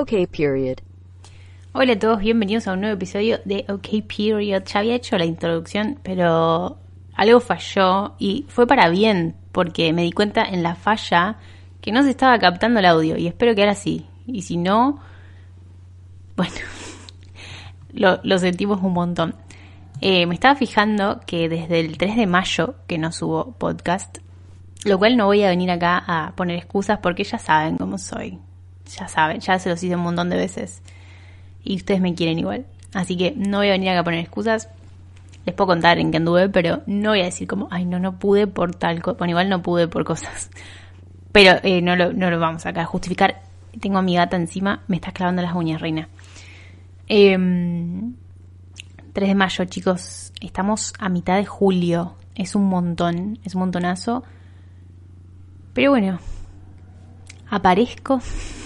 OK 0.00 0.10
Period. 0.36 0.78
Hola 1.72 1.92
a 1.92 1.98
todos, 1.98 2.18
bienvenidos 2.18 2.66
a 2.66 2.72
un 2.72 2.80
nuevo 2.80 2.96
episodio 2.96 3.38
de 3.44 3.64
OK 3.68 4.04
Period. 4.08 4.64
Ya 4.64 4.80
había 4.80 4.96
hecho 4.96 5.16
la 5.16 5.24
introducción, 5.24 6.00
pero 6.02 6.78
algo 7.14 7.38
falló 7.38 8.14
y 8.18 8.44
fue 8.48 8.66
para 8.66 8.88
bien, 8.88 9.36
porque 9.52 9.92
me 9.92 10.02
di 10.02 10.10
cuenta 10.10 10.42
en 10.42 10.64
la 10.64 10.74
falla 10.74 11.36
que 11.80 11.92
no 11.92 12.02
se 12.02 12.10
estaba 12.10 12.36
captando 12.40 12.80
el 12.80 12.86
audio 12.86 13.16
y 13.16 13.28
espero 13.28 13.54
que 13.54 13.62
ahora 13.62 13.76
sí. 13.76 14.04
Y 14.26 14.42
si 14.42 14.56
no, 14.56 14.98
bueno, 16.36 16.56
lo, 17.92 18.38
sentimos 18.40 18.82
un 18.82 18.94
montón. 18.94 19.36
Eh, 20.00 20.26
me 20.26 20.34
estaba 20.34 20.56
fijando 20.56 21.20
que 21.24 21.48
desde 21.48 21.78
el 21.78 21.98
3 21.98 22.16
de 22.16 22.26
mayo 22.26 22.74
que 22.88 22.98
no 22.98 23.12
subo 23.12 23.52
podcast, 23.52 24.18
lo 24.84 24.98
cual 24.98 25.16
no 25.16 25.26
voy 25.26 25.44
a 25.44 25.50
venir 25.50 25.70
acá 25.70 26.02
a 26.04 26.34
poner 26.34 26.56
excusas 26.56 26.98
porque 26.98 27.22
ya 27.22 27.38
saben 27.38 27.76
cómo 27.76 27.96
soy. 27.96 28.40
Ya 28.96 29.08
saben, 29.08 29.40
ya 29.40 29.58
se 29.58 29.68
los 29.68 29.82
hice 29.82 29.96
un 29.96 30.02
montón 30.02 30.30
de 30.30 30.36
veces. 30.36 30.82
Y 31.62 31.76
ustedes 31.76 32.00
me 32.00 32.14
quieren 32.14 32.38
igual. 32.38 32.66
Así 32.92 33.16
que 33.16 33.34
no 33.36 33.58
voy 33.58 33.68
a 33.68 33.72
venir 33.72 33.90
acá 33.90 34.00
a 34.00 34.04
poner 34.04 34.20
excusas. 34.20 34.68
Les 35.44 35.54
puedo 35.54 35.68
contar 35.68 35.98
en 35.98 36.10
qué 36.10 36.18
anduve, 36.18 36.48
pero 36.48 36.82
no 36.86 37.10
voy 37.10 37.20
a 37.20 37.24
decir 37.24 37.46
como, 37.46 37.68
ay, 37.70 37.84
no, 37.84 37.98
no 37.98 38.18
pude 38.18 38.46
por 38.46 38.74
tal 38.74 39.02
cosa. 39.02 39.18
Bueno, 39.18 39.32
igual 39.32 39.48
no 39.48 39.62
pude 39.62 39.88
por 39.88 40.04
cosas. 40.04 40.50
Pero 41.32 41.58
eh, 41.64 41.82
no, 41.82 41.96
lo, 41.96 42.12
no 42.12 42.30
lo 42.30 42.38
vamos 42.38 42.64
acá 42.64 42.82
a 42.82 42.86
justificar. 42.86 43.42
Tengo 43.80 43.98
a 43.98 44.02
mi 44.02 44.14
gata 44.14 44.36
encima, 44.36 44.84
me 44.86 44.96
está 44.96 45.10
clavando 45.10 45.42
las 45.42 45.54
uñas, 45.54 45.80
reina. 45.80 46.08
3 47.08 47.34
em, 47.34 48.14
de 49.12 49.34
mayo, 49.34 49.64
chicos. 49.64 50.32
Estamos 50.40 50.92
a 51.00 51.08
mitad 51.08 51.36
de 51.36 51.44
julio. 51.44 52.14
Es 52.36 52.54
un 52.54 52.68
montón, 52.68 53.40
es 53.42 53.56
un 53.56 53.62
montonazo. 53.62 54.22
Pero 55.72 55.90
bueno, 55.90 56.20
aparezco. 57.50 58.20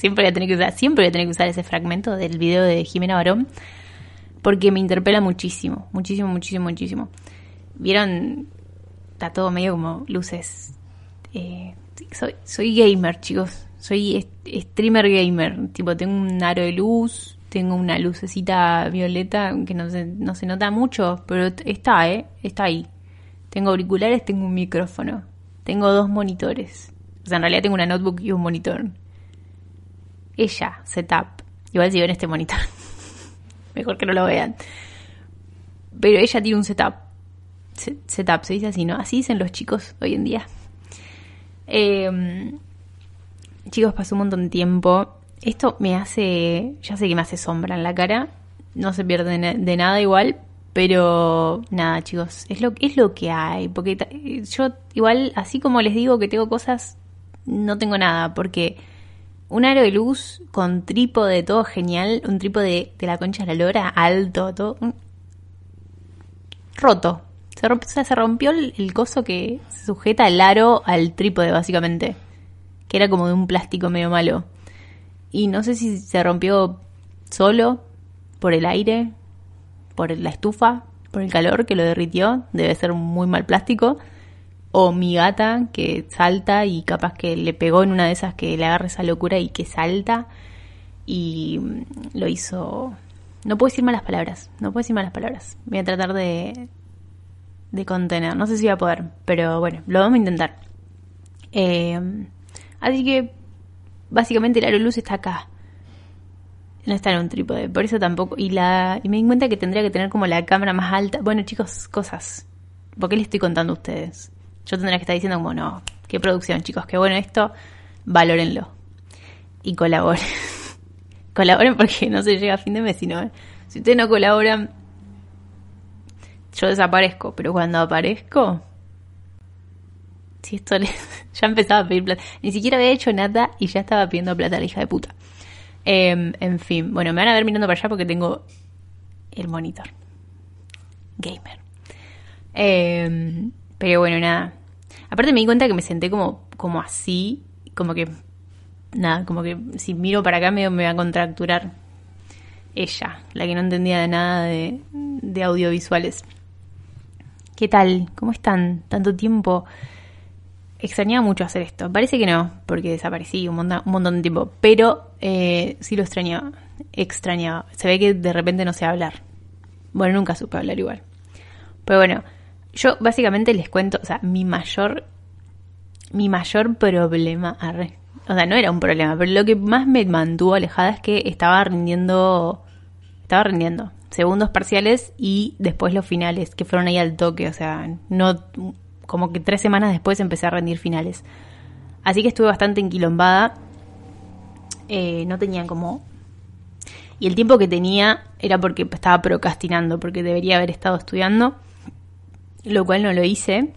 siempre 0.00 0.24
voy 0.24 0.30
a 0.30 0.32
tener 0.32 0.48
que 0.48 0.54
usar, 0.54 0.72
siempre 0.72 1.04
voy 1.04 1.08
a 1.10 1.12
tener 1.12 1.26
que 1.26 1.32
usar 1.32 1.46
ese 1.48 1.62
fragmento 1.62 2.16
del 2.16 2.38
video 2.38 2.62
de 2.62 2.84
Jimena 2.84 3.16
Barón. 3.16 3.48
Porque 4.40 4.72
me 4.72 4.80
interpela 4.80 5.20
muchísimo, 5.20 5.88
muchísimo, 5.92 6.28
muchísimo, 6.28 6.64
muchísimo. 6.64 7.08
Vieron, 7.74 8.48
está 9.12 9.30
todo 9.30 9.50
medio 9.50 9.72
como 9.72 10.06
luces. 10.08 10.72
Eh, 11.34 11.74
soy, 12.12 12.34
soy 12.44 12.74
gamer, 12.74 13.20
chicos. 13.20 13.66
Soy 13.78 14.26
streamer 14.46 15.10
gamer. 15.10 15.68
Tipo, 15.72 15.94
tengo 15.94 16.14
un 16.14 16.42
aro 16.42 16.62
de 16.62 16.72
luz, 16.72 17.38
tengo 17.50 17.74
una 17.74 17.98
lucecita 17.98 18.88
violeta 18.88 19.54
que 19.66 19.74
no 19.74 19.90
se, 19.90 20.06
no 20.06 20.34
se 20.34 20.46
nota 20.46 20.70
mucho, 20.70 21.22
pero 21.26 21.48
está, 21.66 22.08
¿eh? 22.08 22.24
Está 22.42 22.64
ahí. 22.64 22.86
Tengo 23.50 23.70
auriculares, 23.70 24.24
tengo 24.24 24.46
un 24.46 24.54
micrófono. 24.54 25.24
Tengo 25.64 25.92
dos 25.92 26.08
monitores. 26.08 26.94
O 27.22 27.28
sea, 27.28 27.36
en 27.36 27.42
realidad 27.42 27.62
tengo 27.62 27.74
una 27.74 27.84
notebook 27.84 28.22
y 28.22 28.32
un 28.32 28.40
monitor. 28.40 28.90
Ella, 30.36 30.80
setup. 30.84 31.42
Igual 31.72 31.92
si 31.92 32.00
ven 32.00 32.10
este 32.10 32.26
monitor. 32.26 32.58
Mejor 33.74 33.96
que 33.96 34.06
no 34.06 34.12
lo 34.12 34.24
vean. 34.24 34.56
Pero 35.98 36.18
ella 36.18 36.42
tiene 36.42 36.56
un 36.56 36.64
setup. 36.64 36.94
Setup, 38.06 38.42
se 38.42 38.54
dice 38.54 38.66
así, 38.68 38.84
¿no? 38.84 38.96
Así 38.96 39.16
dicen 39.16 39.38
los 39.38 39.52
chicos 39.52 39.94
hoy 40.00 40.14
en 40.14 40.24
día. 40.24 40.46
Em, 41.66 42.58
chicos, 43.70 43.94
pasó 43.94 44.14
un 44.14 44.20
montón 44.20 44.44
de 44.44 44.48
tiempo. 44.50 45.16
Esto 45.42 45.76
me 45.78 45.94
hace. 45.94 46.74
Ya 46.82 46.96
sé 46.96 47.08
que 47.08 47.14
me 47.14 47.22
hace 47.22 47.36
sombra 47.36 47.76
en 47.76 47.82
la 47.82 47.94
cara. 47.94 48.28
No 48.74 48.92
se 48.92 49.04
pierde 49.04 49.38
de 49.38 49.76
nada 49.76 50.00
igual, 50.00 50.36
pero 50.72 51.62
nada, 51.70 52.02
chicos, 52.02 52.46
es 52.48 52.60
lo, 52.60 52.72
es 52.80 52.96
lo 52.96 53.14
que 53.14 53.30
hay. 53.30 53.68
Porque 53.68 53.96
yo, 54.44 54.68
igual, 54.94 55.32
así 55.34 55.58
como 55.58 55.82
les 55.82 55.94
digo 55.94 56.18
que 56.18 56.28
tengo 56.28 56.48
cosas, 56.48 56.96
no 57.46 57.78
tengo 57.78 57.98
nada. 57.98 58.34
Porque 58.34 58.76
un 59.50 59.64
aro 59.64 59.82
de 59.82 59.90
luz 59.90 60.42
con 60.50 60.86
trípode, 60.86 61.42
todo 61.42 61.64
genial. 61.64 62.22
Un 62.26 62.38
trípode 62.38 62.92
de 62.98 63.06
la 63.06 63.18
concha 63.18 63.44
de 63.44 63.54
la 63.54 63.64
lora, 63.64 63.88
alto, 63.88 64.54
todo. 64.54 64.78
Roto. 66.76 67.20
Se, 67.54 67.68
rompió, 67.68 67.88
se 67.88 68.14
rompió 68.14 68.50
el, 68.52 68.72
el 68.78 68.94
coso 68.94 69.22
que 69.22 69.60
sujeta 69.84 70.26
el 70.28 70.40
aro 70.40 70.82
al 70.86 71.12
trípode, 71.12 71.50
básicamente. 71.50 72.16
Que 72.88 72.96
era 72.96 73.10
como 73.10 73.26
de 73.26 73.34
un 73.34 73.46
plástico 73.46 73.90
medio 73.90 74.08
malo. 74.08 74.44
Y 75.30 75.48
no 75.48 75.62
sé 75.62 75.74
si 75.74 75.98
se 75.98 76.22
rompió 76.22 76.80
solo, 77.30 77.80
por 78.38 78.54
el 78.54 78.64
aire, 78.64 79.12
por 79.94 80.16
la 80.16 80.30
estufa, 80.30 80.84
por 81.10 81.22
el 81.22 81.30
calor 81.30 81.66
que 81.66 81.76
lo 81.76 81.84
derritió, 81.84 82.44
debe 82.52 82.74
ser 82.74 82.92
muy 82.92 83.26
mal 83.26 83.44
plástico, 83.46 83.98
o 84.72 84.92
mi 84.92 85.14
gata 85.14 85.68
que 85.72 86.06
salta 86.08 86.64
y 86.66 86.82
capaz 86.82 87.14
que 87.14 87.36
le 87.36 87.54
pegó 87.54 87.82
en 87.82 87.92
una 87.92 88.06
de 88.06 88.12
esas 88.12 88.34
que 88.34 88.56
le 88.56 88.64
agarra 88.64 88.86
esa 88.86 89.02
locura 89.02 89.38
y 89.38 89.48
que 89.48 89.64
salta 89.64 90.28
y 91.06 91.58
mm, 91.60 92.18
lo 92.18 92.28
hizo... 92.28 92.94
No 93.44 93.56
puedo 93.56 93.70
decir 93.70 93.84
malas 93.84 94.02
palabras, 94.02 94.50
no 94.60 94.70
puedo 94.70 94.82
decir 94.82 94.94
malas 94.94 95.12
palabras. 95.12 95.56
Voy 95.64 95.78
a 95.78 95.84
tratar 95.84 96.12
de, 96.12 96.68
de 97.72 97.84
contener, 97.86 98.36
no 98.36 98.46
sé 98.46 98.58
si 98.58 98.64
voy 98.64 98.72
a 98.72 98.76
poder, 98.76 99.04
pero 99.24 99.60
bueno, 99.60 99.82
lo 99.86 100.00
vamos 100.00 100.16
a 100.16 100.18
intentar. 100.18 100.60
Eh, 101.52 101.98
así 102.80 103.04
que 103.04 103.32
básicamente 104.10 104.64
aro 104.64 104.78
luz 104.78 104.98
está 104.98 105.14
acá 105.14 105.48
no 106.86 106.94
está 106.94 107.12
en 107.12 107.18
un 107.20 107.28
trípode, 107.28 107.68
por 107.68 107.84
eso 107.84 107.98
tampoco. 107.98 108.34
Y 108.38 108.50
la 108.50 109.00
y 109.02 109.08
me 109.08 109.16
di 109.16 109.24
cuenta 109.24 109.48
que 109.48 109.56
tendría 109.56 109.82
que 109.82 109.90
tener 109.90 110.08
como 110.10 110.26
la 110.26 110.44
cámara 110.44 110.72
más 110.72 110.92
alta. 110.92 111.20
Bueno, 111.22 111.42
chicos, 111.42 111.88
cosas. 111.88 112.46
¿Por 112.98 113.08
qué 113.08 113.16
les 113.16 113.24
estoy 113.24 113.40
contando 113.40 113.72
a 113.72 113.76
ustedes? 113.76 114.32
Yo 114.70 114.76
tendría 114.76 114.98
que 114.98 115.02
estar 115.02 115.14
diciendo 115.14 115.38
como, 115.38 115.52
no, 115.52 115.82
qué 116.06 116.20
producción, 116.20 116.62
chicos, 116.62 116.86
qué 116.86 116.96
bueno 116.96 117.16
esto, 117.16 117.52
valórenlo. 118.04 118.68
Y 119.64 119.74
colaboren. 119.74 120.22
colaboren 121.34 121.76
porque 121.76 122.08
no 122.08 122.22
se 122.22 122.38
llega 122.38 122.54
a 122.54 122.58
fin 122.58 122.74
de 122.74 122.82
mes, 122.82 122.96
sino 122.96 123.32
si 123.66 123.80
ustedes 123.80 123.98
no 123.98 124.08
colaboran, 124.08 124.70
yo 126.54 126.68
desaparezco. 126.68 127.34
Pero 127.34 127.52
cuando 127.52 127.80
aparezco, 127.80 128.62
si 130.40 130.54
esto 130.54 130.78
les, 130.78 130.94
ya 131.34 131.48
empezaba 131.48 131.80
a 131.80 131.88
pedir 131.88 132.04
plata. 132.04 132.22
Ni 132.40 132.52
siquiera 132.52 132.76
había 132.76 132.92
hecho 132.92 133.12
nada 133.12 133.50
y 133.58 133.66
ya 133.66 133.80
estaba 133.80 134.08
pidiendo 134.08 134.36
plata 134.36 134.56
a 134.56 134.60
la 134.60 134.66
hija 134.66 134.80
de 134.80 134.86
puta. 134.86 135.16
Em, 135.84 136.32
en 136.38 136.60
fin, 136.60 136.94
bueno, 136.94 137.12
me 137.12 137.22
van 137.22 137.28
a 137.28 137.34
ver 137.34 137.44
mirando 137.44 137.66
para 137.66 137.76
allá 137.76 137.88
porque 137.88 138.06
tengo 138.06 138.44
el 139.32 139.48
monitor. 139.48 139.88
Gamer. 141.18 141.58
Em, 142.54 143.50
pero 143.78 143.98
bueno, 143.98 144.20
nada. 144.20 144.59
Aparte 145.10 145.32
me 145.32 145.40
di 145.40 145.46
cuenta 145.46 145.66
que 145.66 145.74
me 145.74 145.82
senté 145.82 146.08
como, 146.08 146.44
como 146.56 146.80
así, 146.80 147.42
como 147.74 147.94
que, 147.94 148.08
nada, 148.92 149.24
como 149.24 149.42
que 149.42 149.58
si 149.76 149.92
miro 149.92 150.22
para 150.22 150.38
acá 150.38 150.50
me, 150.50 150.68
va 150.68 150.90
a 150.90 150.96
contracturar 150.96 151.72
ella, 152.74 153.20
la 153.34 153.46
que 153.46 153.54
no 153.54 153.60
entendía 153.60 154.00
de 154.00 154.08
nada 154.08 154.44
de, 154.44 154.80
de 154.92 155.42
audiovisuales. 155.42 156.24
¿Qué 157.56 157.68
tal? 157.68 158.08
¿Cómo 158.14 158.32
están? 158.32 158.84
Tanto 158.88 159.14
tiempo 159.14 159.66
extrañaba 160.78 161.24
mucho 161.24 161.44
hacer 161.44 161.62
esto. 161.62 161.92
Parece 161.92 162.18
que 162.18 162.26
no, 162.26 162.52
porque 162.66 162.90
desaparecí 162.90 163.48
un 163.48 163.56
montón, 163.56 163.82
un 163.84 163.92
montón 163.92 164.16
de 164.16 164.22
tiempo, 164.22 164.52
pero 164.60 165.10
eh, 165.20 165.76
sí 165.80 165.96
lo 165.96 166.02
extrañaba. 166.02 166.52
Extrañaba. 166.92 167.66
Se 167.76 167.88
ve 167.88 167.98
que 167.98 168.14
de 168.14 168.32
repente 168.32 168.64
no 168.64 168.72
sé 168.72 168.84
hablar. 168.84 169.22
Bueno, 169.92 170.14
nunca 170.14 170.34
supe 170.34 170.56
hablar 170.56 170.78
igual. 170.78 171.02
Pero 171.84 171.98
bueno, 171.98 172.24
yo 172.72 172.96
básicamente 173.00 173.54
les 173.54 173.68
cuento, 173.68 173.98
o 174.02 174.04
sea, 174.04 174.20
mi 174.22 174.44
mayor, 174.44 175.04
mi 176.12 176.28
mayor 176.28 176.76
problema, 176.76 177.56
o 178.28 178.34
sea, 178.34 178.46
no 178.46 178.54
era 178.54 178.70
un 178.70 178.80
problema, 178.80 179.16
pero 179.16 179.30
lo 179.32 179.44
que 179.44 179.56
más 179.56 179.86
me 179.86 180.04
mantuvo 180.04 180.54
alejada 180.54 180.90
es 180.90 181.00
que 181.00 181.22
estaba 181.26 181.62
rindiendo, 181.64 182.64
estaba 183.22 183.44
rindiendo 183.44 183.90
segundos 184.10 184.50
parciales 184.50 185.12
y 185.16 185.54
después 185.58 185.94
los 185.94 186.06
finales, 186.06 186.54
que 186.54 186.64
fueron 186.64 186.88
ahí 186.88 186.98
al 186.98 187.16
toque, 187.16 187.48
o 187.48 187.52
sea, 187.52 187.88
no 188.08 188.44
como 189.06 189.32
que 189.32 189.40
tres 189.40 189.60
semanas 189.60 189.90
después 189.90 190.20
empecé 190.20 190.46
a 190.46 190.50
rendir 190.50 190.78
finales. 190.78 191.24
Así 192.04 192.22
que 192.22 192.28
estuve 192.28 192.46
bastante 192.46 192.80
enquilombada. 192.80 193.54
Eh, 194.88 195.24
no 195.26 195.36
tenía 195.36 195.66
como... 195.66 196.02
Y 197.18 197.26
el 197.26 197.34
tiempo 197.34 197.58
que 197.58 197.66
tenía 197.68 198.22
era 198.38 198.58
porque 198.58 198.88
estaba 198.90 199.20
procrastinando, 199.20 199.98
porque 200.00 200.22
debería 200.22 200.56
haber 200.56 200.70
estado 200.70 200.96
estudiando, 200.96 201.56
lo 202.64 202.84
cual 202.84 203.02
no 203.02 203.12
lo 203.12 203.24
hice. 203.24 203.72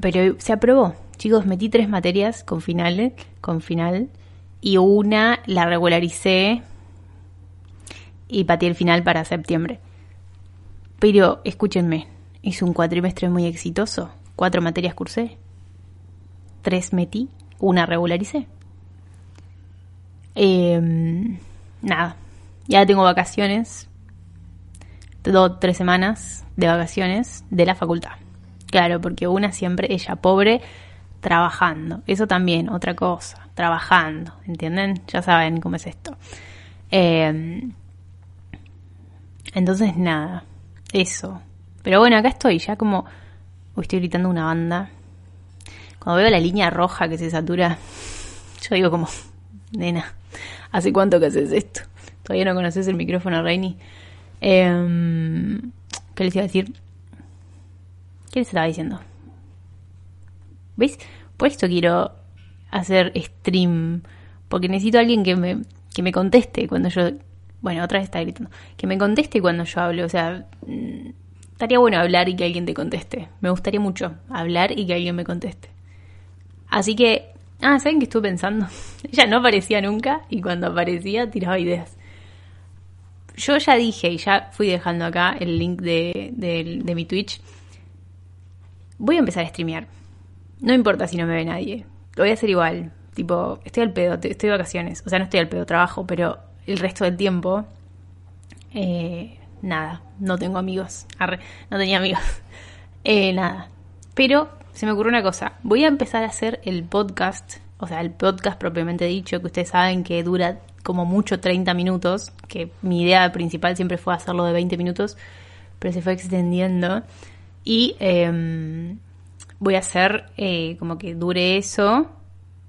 Pero 0.00 0.36
se 0.38 0.52
aprobó. 0.52 0.94
Chicos, 1.16 1.46
metí 1.46 1.68
tres 1.68 1.88
materias 1.88 2.42
con 2.44 2.60
finales, 2.60 3.12
con 3.40 3.60
final, 3.60 4.08
y 4.60 4.76
una 4.78 5.40
la 5.46 5.66
regularicé 5.66 6.62
y 8.28 8.44
pateé 8.44 8.68
el 8.68 8.74
final 8.74 9.02
para 9.02 9.24
septiembre. 9.24 9.78
Pero 10.98 11.40
escúchenme, 11.44 12.08
Hice 12.44 12.62
un 12.66 12.74
cuatrimestre 12.74 13.30
muy 13.30 13.46
exitoso. 13.46 14.10
Cuatro 14.36 14.60
materias 14.60 14.92
cursé. 14.92 15.38
Tres 16.60 16.92
metí. 16.92 17.30
Una 17.58 17.86
regularicé. 17.86 18.46
Em, 20.34 21.38
nada. 21.80 22.16
Ya 22.68 22.84
tengo 22.84 23.02
vacaciones. 23.02 23.88
Dos, 25.24 25.58
tres 25.58 25.76
semanas 25.78 26.44
de 26.56 26.66
vacaciones 26.66 27.44
de 27.50 27.64
la 27.64 27.74
facultad. 27.74 28.12
Claro, 28.66 29.00
porque 29.00 29.26
una 29.26 29.52
siempre, 29.52 29.92
ella 29.92 30.16
pobre, 30.16 30.60
trabajando. 31.20 32.02
Eso 32.06 32.26
también, 32.26 32.68
otra 32.68 32.94
cosa, 32.94 33.48
trabajando, 33.54 34.34
¿entienden? 34.46 35.00
Ya 35.08 35.22
saben 35.22 35.60
cómo 35.60 35.76
es 35.76 35.86
esto. 35.86 36.16
Em, 36.90 37.72
entonces, 39.54 39.96
nada, 39.96 40.44
eso. 40.92 41.40
Pero 41.82 42.00
bueno, 42.00 42.16
acá 42.18 42.28
estoy, 42.28 42.58
ya 42.58 42.76
como... 42.76 43.06
Uy, 43.76 43.82
estoy 43.82 44.00
gritando 44.00 44.28
una 44.28 44.44
banda. 44.44 44.90
Cuando 45.98 46.20
veo 46.20 46.30
la 46.30 46.38
línea 46.38 46.68
roja 46.68 47.08
que 47.08 47.16
se 47.16 47.30
satura, 47.30 47.78
yo 48.60 48.74
digo 48.74 48.90
como, 48.90 49.08
nena, 49.72 50.14
¿hace 50.70 50.92
cuánto 50.92 51.18
que 51.18 51.26
haces 51.26 51.50
esto? 51.52 51.80
Todavía 52.22 52.44
no 52.44 52.54
conoces 52.54 52.86
el 52.88 52.96
micrófono, 52.96 53.42
Reini. 53.42 53.78
Eh, 54.46 55.60
¿Qué 56.14 56.24
les 56.24 56.34
iba 56.34 56.42
a 56.42 56.46
decir? 56.46 56.74
¿Qué 58.30 58.40
les 58.40 58.48
estaba 58.48 58.66
diciendo? 58.66 59.00
¿Veis? 60.76 60.98
Por 61.38 61.48
esto 61.48 61.66
quiero 61.66 62.12
hacer 62.70 63.12
stream. 63.16 64.02
Porque 64.50 64.68
necesito 64.68 64.98
a 64.98 65.00
alguien 65.00 65.24
que 65.24 65.34
me, 65.34 65.62
que 65.94 66.02
me 66.02 66.12
conteste 66.12 66.68
cuando 66.68 66.90
yo... 66.90 67.12
Bueno, 67.62 67.82
otra 67.82 67.98
vez 67.98 68.04
está 68.04 68.20
gritando. 68.20 68.50
Que 68.76 68.86
me 68.86 68.98
conteste 68.98 69.40
cuando 69.40 69.64
yo 69.64 69.80
hablo. 69.80 70.04
O 70.04 70.10
sea, 70.10 70.46
mm, 70.66 71.08
estaría 71.52 71.78
bueno 71.78 71.98
hablar 71.98 72.28
y 72.28 72.36
que 72.36 72.44
alguien 72.44 72.66
te 72.66 72.74
conteste. 72.74 73.30
Me 73.40 73.48
gustaría 73.48 73.80
mucho 73.80 74.14
hablar 74.28 74.78
y 74.78 74.86
que 74.86 74.92
alguien 74.92 75.16
me 75.16 75.24
conteste. 75.24 75.70
Así 76.68 76.94
que... 76.94 77.30
Ah, 77.62 77.78
¿saben 77.78 77.98
qué 77.98 78.04
estuve 78.04 78.28
pensando? 78.28 78.66
Ella 79.10 79.26
no 79.26 79.38
aparecía 79.38 79.80
nunca 79.80 80.20
y 80.28 80.42
cuando 80.42 80.66
aparecía 80.66 81.30
tiraba 81.30 81.58
ideas. 81.58 81.96
Yo 83.36 83.56
ya 83.58 83.74
dije 83.76 84.10
y 84.10 84.18
ya 84.18 84.50
fui 84.52 84.68
dejando 84.68 85.04
acá 85.04 85.36
el 85.38 85.58
link 85.58 85.80
de, 85.80 86.30
de 86.34 86.94
mi 86.94 87.04
Twitch. 87.04 87.40
Voy 88.98 89.16
a 89.16 89.20
empezar 89.20 89.44
a 89.44 89.48
streamear. 89.48 89.86
No 90.60 90.72
importa 90.72 91.06
si 91.06 91.16
no 91.16 91.26
me 91.26 91.34
ve 91.34 91.44
nadie. 91.44 91.84
Lo 92.14 92.22
voy 92.22 92.30
a 92.30 92.34
hacer 92.34 92.48
igual. 92.48 92.92
Tipo, 93.14 93.60
estoy 93.64 93.82
al 93.82 93.92
pedo, 93.92 94.14
estoy 94.14 94.48
de 94.48 94.50
vacaciones. 94.50 95.02
O 95.06 95.10
sea, 95.10 95.18
no 95.18 95.24
estoy 95.24 95.40
al 95.40 95.48
pedo, 95.48 95.66
trabajo, 95.66 96.06
pero 96.06 96.38
el 96.66 96.78
resto 96.78 97.04
del 97.04 97.16
tiempo, 97.16 97.64
eh, 98.72 99.38
nada, 99.62 100.02
no 100.18 100.38
tengo 100.38 100.58
amigos. 100.58 101.06
no 101.70 101.78
tenía 101.78 101.98
amigos. 101.98 102.20
Eh, 103.06 103.34
nada. 103.34 103.68
Pero 104.14 104.48
se 104.72 104.86
me 104.86 104.92
ocurrió 104.92 105.10
una 105.10 105.22
cosa. 105.22 105.58
Voy 105.62 105.84
a 105.84 105.88
empezar 105.88 106.24
a 106.24 106.28
hacer 106.28 106.62
el 106.64 106.84
podcast, 106.84 107.58
o 107.76 107.86
sea, 107.86 108.00
el 108.00 108.12
podcast 108.12 108.58
propiamente 108.58 109.04
dicho, 109.04 109.40
que 109.40 109.46
ustedes 109.48 109.68
saben 109.68 110.04
que 110.04 110.22
dura 110.22 110.60
como 110.84 111.04
mucho 111.04 111.40
30 111.40 111.74
minutos, 111.74 112.32
que 112.46 112.70
mi 112.82 113.02
idea 113.02 113.32
principal 113.32 113.74
siempre 113.74 113.98
fue 113.98 114.14
hacerlo 114.14 114.44
de 114.44 114.52
20 114.52 114.76
minutos, 114.76 115.16
pero 115.80 115.92
se 115.92 116.02
fue 116.02 116.12
extendiendo. 116.12 117.02
Y 117.64 117.96
eh, 117.98 118.96
voy 119.58 119.74
a 119.74 119.78
hacer 119.78 120.26
eh, 120.36 120.76
como 120.78 120.98
que 120.98 121.14
dure 121.14 121.56
eso 121.56 122.06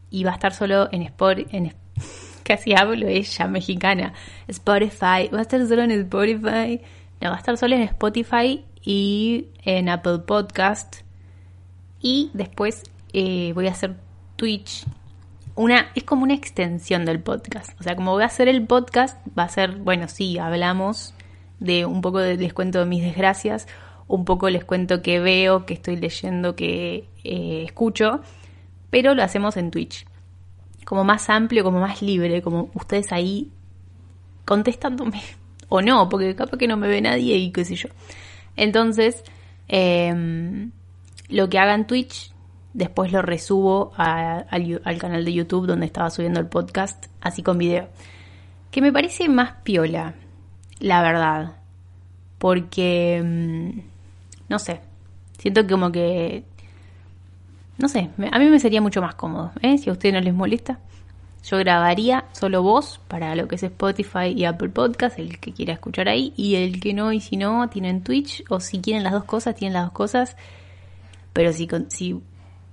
y 0.10 0.24
va 0.24 0.32
a 0.32 0.36
estar 0.36 0.54
solo 0.54 0.88
en 0.92 1.02
Spotify, 1.04 1.48
en, 1.52 1.74
casi 2.44 2.74
hablo 2.74 3.06
ella, 3.08 3.48
mexicana, 3.48 4.14
Spotify, 4.48 5.30
va 5.34 5.40
a 5.40 5.42
estar 5.42 5.68
solo 5.68 5.84
en 5.84 5.92
Spotify, 5.92 6.82
no, 7.22 7.30
va 7.30 7.36
a 7.36 7.40
estar 7.40 7.58
solo 7.58 7.76
en 7.76 7.82
Spotify 7.82 8.64
y 8.82 9.48
en 9.64 9.90
Apple 9.90 10.20
Podcast. 10.20 11.02
Y 12.02 12.30
después 12.34 12.84
eh, 13.14 13.52
voy 13.54 13.68
a 13.68 13.72
hacer 13.72 13.96
Twitch, 14.36 14.86
una, 15.56 15.92
es 15.96 16.04
como 16.04 16.24
una 16.24 16.34
extensión 16.34 17.06
del 17.06 17.22
podcast, 17.22 17.80
o 17.80 17.84
sea, 17.84 17.96
como 17.96 18.12
voy 18.12 18.24
a 18.24 18.28
hacer 18.28 18.48
el 18.48 18.66
podcast, 18.66 19.18
va 19.38 19.44
a 19.44 19.50
ser, 19.50 19.78
bueno, 19.78 20.08
sí, 20.08 20.38
hablamos 20.38 21.14
de 21.60 21.86
un 21.86 22.02
poco 22.02 22.20
de 22.20 22.38
descuento 22.38 22.80
de 22.80 22.86
mis 22.86 23.04
desgracias, 23.04 23.68
un 24.08 24.26
poco 24.26 24.50
les 24.50 24.64
cuento 24.66 25.02
que 25.02 25.20
veo, 25.20 25.66
que 25.66 25.74
estoy 25.74 25.96
leyendo, 25.96 26.56
que 26.56 27.08
eh, 27.24 27.64
escucho, 27.66 28.22
pero 28.90 29.16
lo 29.16 29.24
hacemos 29.24 29.58
en 29.58 29.72
Twitch. 29.72 30.06
Como 30.86 31.04
más 31.04 31.30
amplio, 31.30 31.64
como 31.64 31.80
más 31.80 32.02
libre, 32.02 32.42
como 32.42 32.70
ustedes 32.76 33.12
ahí 33.12 33.52
contestándome. 34.46 35.22
O 35.68 35.82
no, 35.82 36.10
porque 36.10 36.36
capaz 36.36 36.60
que 36.60 36.68
no 36.68 36.78
me 36.78 36.88
ve 36.88 37.02
nadie 37.02 37.38
y 37.38 37.52
qué 37.52 37.66
sé 37.66 37.76
yo. 37.76 37.90
Entonces, 38.56 39.24
em, 39.68 40.70
lo 41.28 41.50
que 41.50 41.58
haga 41.58 41.74
en 41.74 41.88
Twitch, 41.88 42.32
después 42.76 43.12
lo 43.12 43.22
resubo 43.22 43.94
al, 43.96 44.46
al 44.84 44.98
canal 45.00 45.26
de 45.26 45.34
YouTube 45.34 45.66
donde 45.66 45.86
estaba 45.86 46.10
subiendo 46.12 46.40
el 46.40 46.48
podcast, 46.48 47.08
así 47.22 47.42
con 47.42 47.58
video. 47.58 47.88
Que 48.70 48.82
me 48.82 48.92
parece 48.92 49.30
más 49.30 49.54
piola, 49.64 50.14
la 50.80 51.02
verdad. 51.02 51.54
Porque 52.38 53.16
em, 53.16 53.82
no 54.50 54.60
sé. 54.60 54.82
Siento 55.38 55.66
como 55.68 55.92
que. 55.92 56.44
No 57.78 57.90
sé, 57.90 58.10
a 58.32 58.40
mí 58.40 58.46
me 58.50 58.60
sería 58.60 58.82
mucho 58.82 59.02
más 59.02 59.16
cómodo, 59.16 59.52
¿eh? 59.62 59.78
Si 59.78 59.90
a 59.90 59.94
ustedes 59.94 60.14
no 60.14 60.22
les 60.22 60.34
molesta. 60.34 60.80
Yo 61.44 61.58
grabaría 61.58 62.26
solo 62.32 62.64
voz 62.64 63.00
para 63.08 63.36
lo 63.36 63.48
que 63.48 63.56
es 63.56 63.64
Spotify 63.64 64.34
y 64.36 64.46
Apple 64.46 64.70
Podcast, 64.70 65.20
el 65.20 65.40
que 65.40 65.54
quiera 65.54 65.74
escuchar 65.74 66.08
ahí, 66.10 66.34
y 66.36 66.56
el 66.56 66.80
que 66.80 66.94
no, 66.94 67.12
y 67.12 67.20
si 67.20 67.38
no, 67.38 67.70
tienen 67.70 68.02
Twitch, 68.02 68.44
o 68.50 68.60
si 68.60 68.80
quieren 68.80 69.04
las 69.04 69.14
dos 69.14 69.26
cosas, 69.26 69.56
tienen 69.56 69.74
las 69.74 69.84
dos 69.84 69.92
cosas. 69.92 70.38
Pero 71.34 71.54
si, 71.54 71.68
si, 71.90 72.20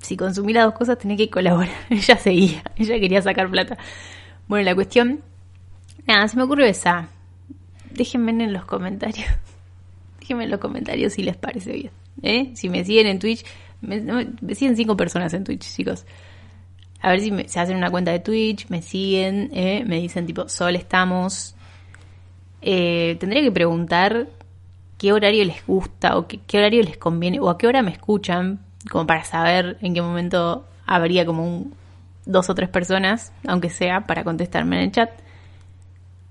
si 0.03 0.17
consumí 0.17 0.53
las 0.53 0.65
dos 0.65 0.75
cosas, 0.75 0.99
tenés 0.99 1.17
que 1.17 1.31
colaborar. 1.31 1.75
ella 1.91 2.17
seguía, 2.17 2.63
ella 2.77 3.01
quería 3.01 3.23
sacar 3.23 3.51
plata. 3.51 3.79
Bueno, 4.49 4.65
la 4.65 4.75
cuestión. 4.75 5.23
Nada, 6.07 6.29
se 6.29 6.37
me 6.37 6.43
ocurrió 6.43 6.67
esa. 6.67 7.09
Déjenme 7.91 8.33
en 8.33 8.53
los 8.53 8.65
comentarios 8.65 9.27
Déjenme 10.21 10.45
en 10.45 10.51
los 10.51 10.61
comentarios 10.61 11.15
si 11.15 11.23
les 11.23 11.37
parece 11.37 11.73
bien. 11.73 11.91
¿eh? 12.23 12.51
Si 12.55 12.69
me 12.69 12.85
siguen 12.85 13.07
en 13.07 13.19
Twitch, 13.19 13.45
me, 13.81 14.01
siguen 14.55 14.77
cinco 14.77 14.97
personas 14.97 15.33
en 15.35 15.45
Twitch, 15.45 15.75
chicos. 15.75 16.05
A 17.01 17.11
ver 17.11 17.21
si 17.21 17.33
se 17.47 17.59
hacen 17.59 17.77
una 17.77 17.91
cuenta 17.91 18.13
de 18.13 18.21
Twitch, 18.21 18.69
me 18.69 18.83
siguen, 18.83 19.51
¿eh? 19.53 19.85
me 19.87 20.01
dicen 20.01 20.27
tipo, 20.27 20.49
Sol, 20.49 20.77
estamos. 20.77 21.57
Eh, 22.61 23.17
tendría 23.19 23.43
que 23.43 23.51
preguntar 23.51 24.29
qué 24.99 25.13
horario 25.13 25.45
les 25.45 25.67
gusta 25.67 26.17
o 26.17 26.29
qué, 26.29 26.59
horario 26.59 26.81
les 26.85 26.97
conviene 26.97 27.41
o 27.41 27.51
a 27.51 27.59
qué 27.59 27.67
hora 27.67 27.83
me 27.83 27.91
escuchan, 27.91 28.61
como 28.91 29.07
para 29.07 29.25
saber 29.25 29.79
en 29.81 29.95
qué 29.95 30.03
momento 30.03 30.67
habría 30.87 31.25
como 31.25 31.45
un, 31.45 31.75
dos 32.27 32.49
o 32.51 32.55
tres 32.55 32.69
personas, 32.69 33.33
aunque 33.47 33.71
sea, 33.71 34.07
para 34.07 34.25
contestarme 34.25 34.77
en 34.77 34.83
el 34.85 34.93
chat. 34.93 35.11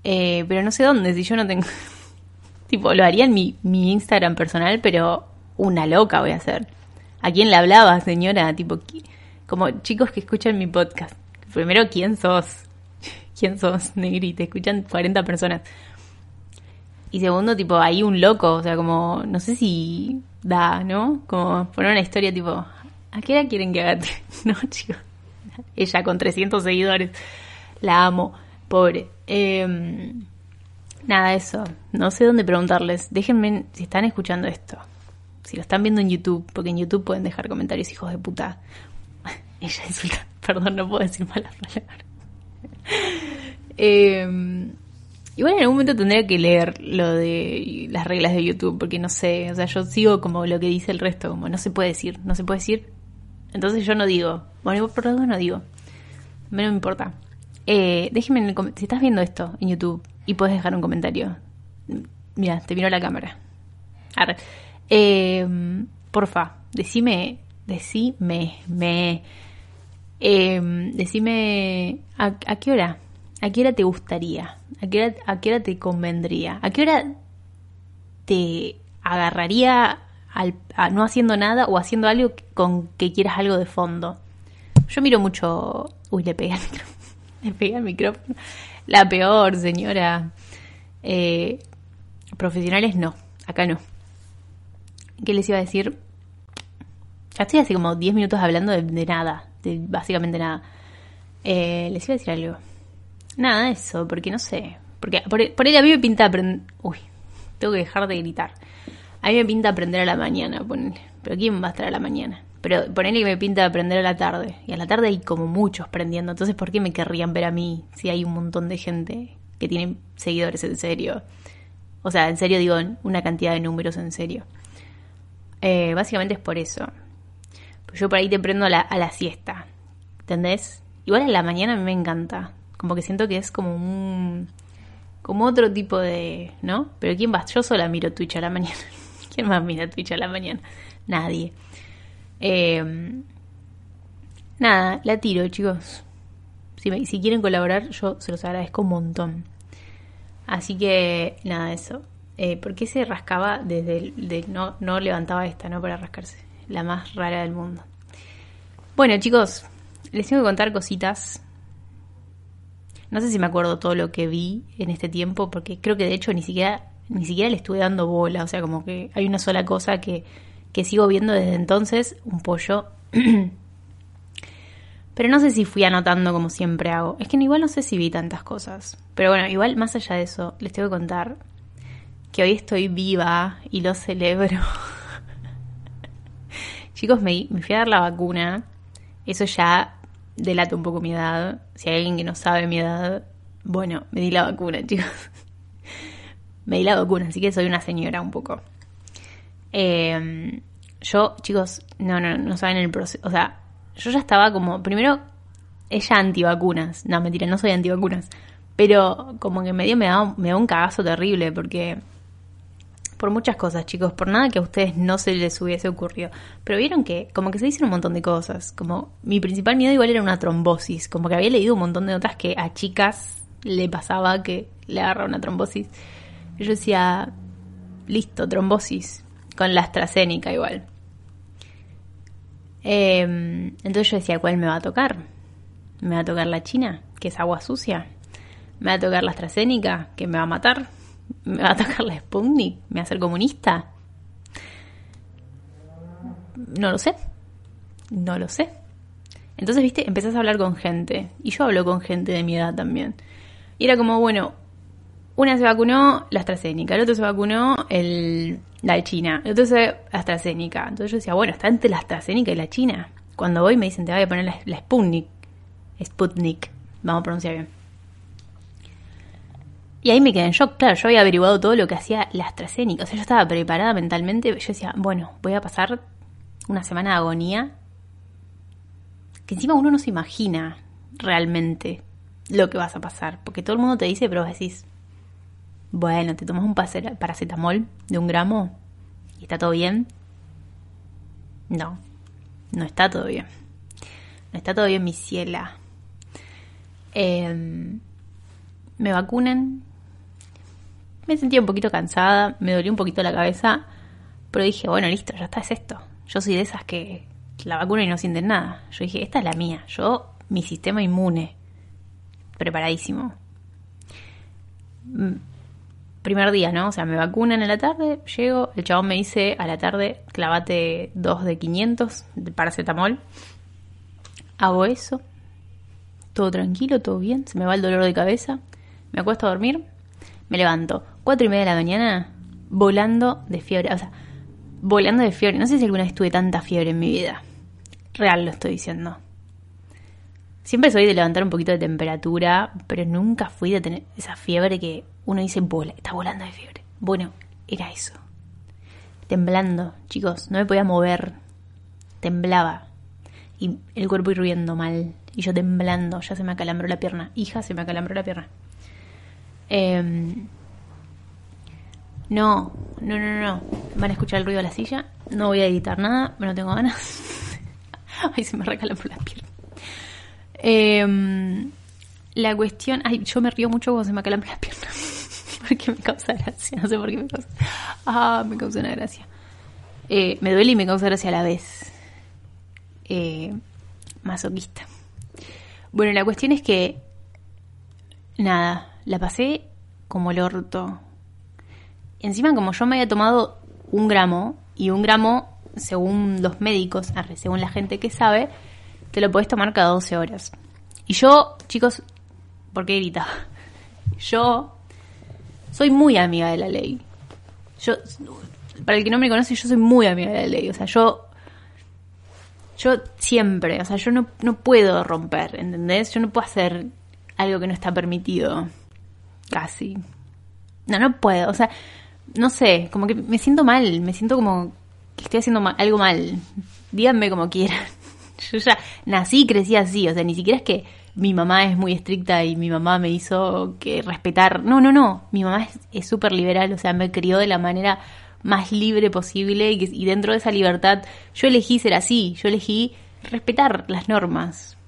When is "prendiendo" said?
115.88-116.32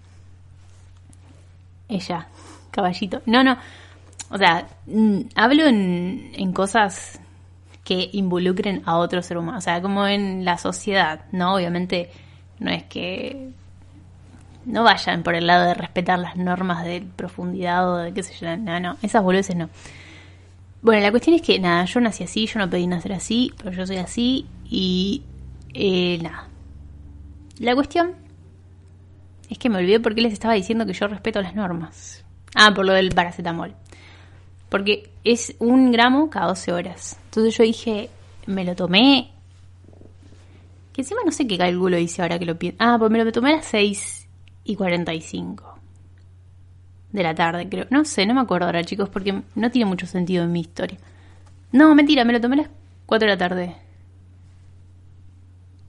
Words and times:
Ella, 1.88 2.28
caballito. 2.70 3.20
No, 3.26 3.44
no. 3.44 3.58
O 4.30 4.38
sea, 4.38 4.66
mm, 4.86 5.20
hablo 5.34 5.66
en, 5.66 6.52
cosas 6.52 7.20
que 7.84 8.10
involucren 8.12 8.82
a 8.86 8.96
otro 8.96 9.22
ser 9.22 9.38
humano. 9.38 9.58
O 9.58 9.60
sea, 9.60 9.82
como 9.82 10.06
en 10.06 10.44
la 10.44 10.58
sociedad, 10.58 11.26
¿no? 11.32 11.54
Obviamente 11.54 12.10
no 12.58 12.70
es 12.70 12.84
que 12.84 13.50
no 14.64 14.82
vayan 14.82 15.22
por 15.22 15.34
el 15.34 15.46
lado 15.46 15.66
de 15.66 15.74
respetar 15.74 16.18
las 16.18 16.36
normas 16.36 16.84
de 16.84 17.04
profundidad 17.16 17.92
o 17.92 17.96
de 17.98 18.12
qué 18.12 18.22
sé 18.22 18.34
yo. 18.40 18.56
No, 18.56 18.80
no, 18.80 18.96
esas 19.02 19.22
boludeces 19.22 19.56
no. 19.56 19.68
Bueno, 20.82 21.02
la 21.02 21.10
cuestión 21.10 21.36
es 21.36 21.42
que 21.42 21.58
nada, 21.58 21.84
yo 21.86 22.00
nací 22.00 22.24
así, 22.24 22.46
yo 22.46 22.58
no 22.58 22.68
pedí 22.68 22.86
nacer 22.86 23.12
así, 23.12 23.52
pero 23.56 23.72
yo 23.72 23.86
soy 23.86 23.96
así 23.96 24.46
y 24.68 25.22
eh, 25.72 26.18
nada. 26.22 26.48
La 27.58 27.74
cuestión 27.74 28.14
es 29.48 29.58
que 29.58 29.70
me 29.70 29.78
olvidé 29.78 30.00
porque 30.00 30.20
les 30.20 30.32
estaba 30.32 30.54
diciendo 30.54 30.84
que 30.86 30.92
yo 30.92 31.06
respeto 31.06 31.40
las 31.40 31.54
normas. 31.54 32.24
Ah, 32.54 32.72
por 32.74 32.84
lo 32.84 32.92
del 32.92 33.10
paracetamol. 33.10 33.74
Porque 34.74 35.08
es 35.22 35.54
un 35.60 35.92
gramo 35.92 36.28
cada 36.30 36.48
12 36.48 36.72
horas. 36.72 37.16
Entonces 37.26 37.56
yo 37.56 37.62
dije, 37.62 38.10
me 38.46 38.64
lo 38.64 38.74
tomé. 38.74 39.30
Que 40.92 41.02
encima 41.02 41.20
no 41.24 41.30
sé 41.30 41.46
qué 41.46 41.56
cálculo 41.56 41.96
hice 41.96 42.22
ahora 42.22 42.40
que 42.40 42.44
lo 42.44 42.58
pienso. 42.58 42.78
Ah, 42.80 42.96
pues 42.98 43.08
me 43.08 43.22
lo 43.22 43.30
tomé 43.30 43.52
a 43.52 43.56
las 43.58 43.66
6 43.66 44.26
y 44.64 44.74
45 44.74 45.78
de 47.12 47.22
la 47.22 47.36
tarde, 47.36 47.68
creo. 47.68 47.86
No 47.90 48.04
sé, 48.04 48.26
no 48.26 48.34
me 48.34 48.40
acuerdo 48.40 48.66
ahora, 48.66 48.82
chicos, 48.82 49.08
porque 49.08 49.42
no 49.54 49.70
tiene 49.70 49.88
mucho 49.88 50.08
sentido 50.08 50.42
en 50.42 50.50
mi 50.50 50.62
historia. 50.62 50.98
No, 51.70 51.94
mentira, 51.94 52.24
me 52.24 52.32
lo 52.32 52.40
tomé 52.40 52.54
a 52.54 52.62
las 52.62 52.70
4 53.06 53.26
de 53.28 53.32
la 53.32 53.38
tarde. 53.38 53.76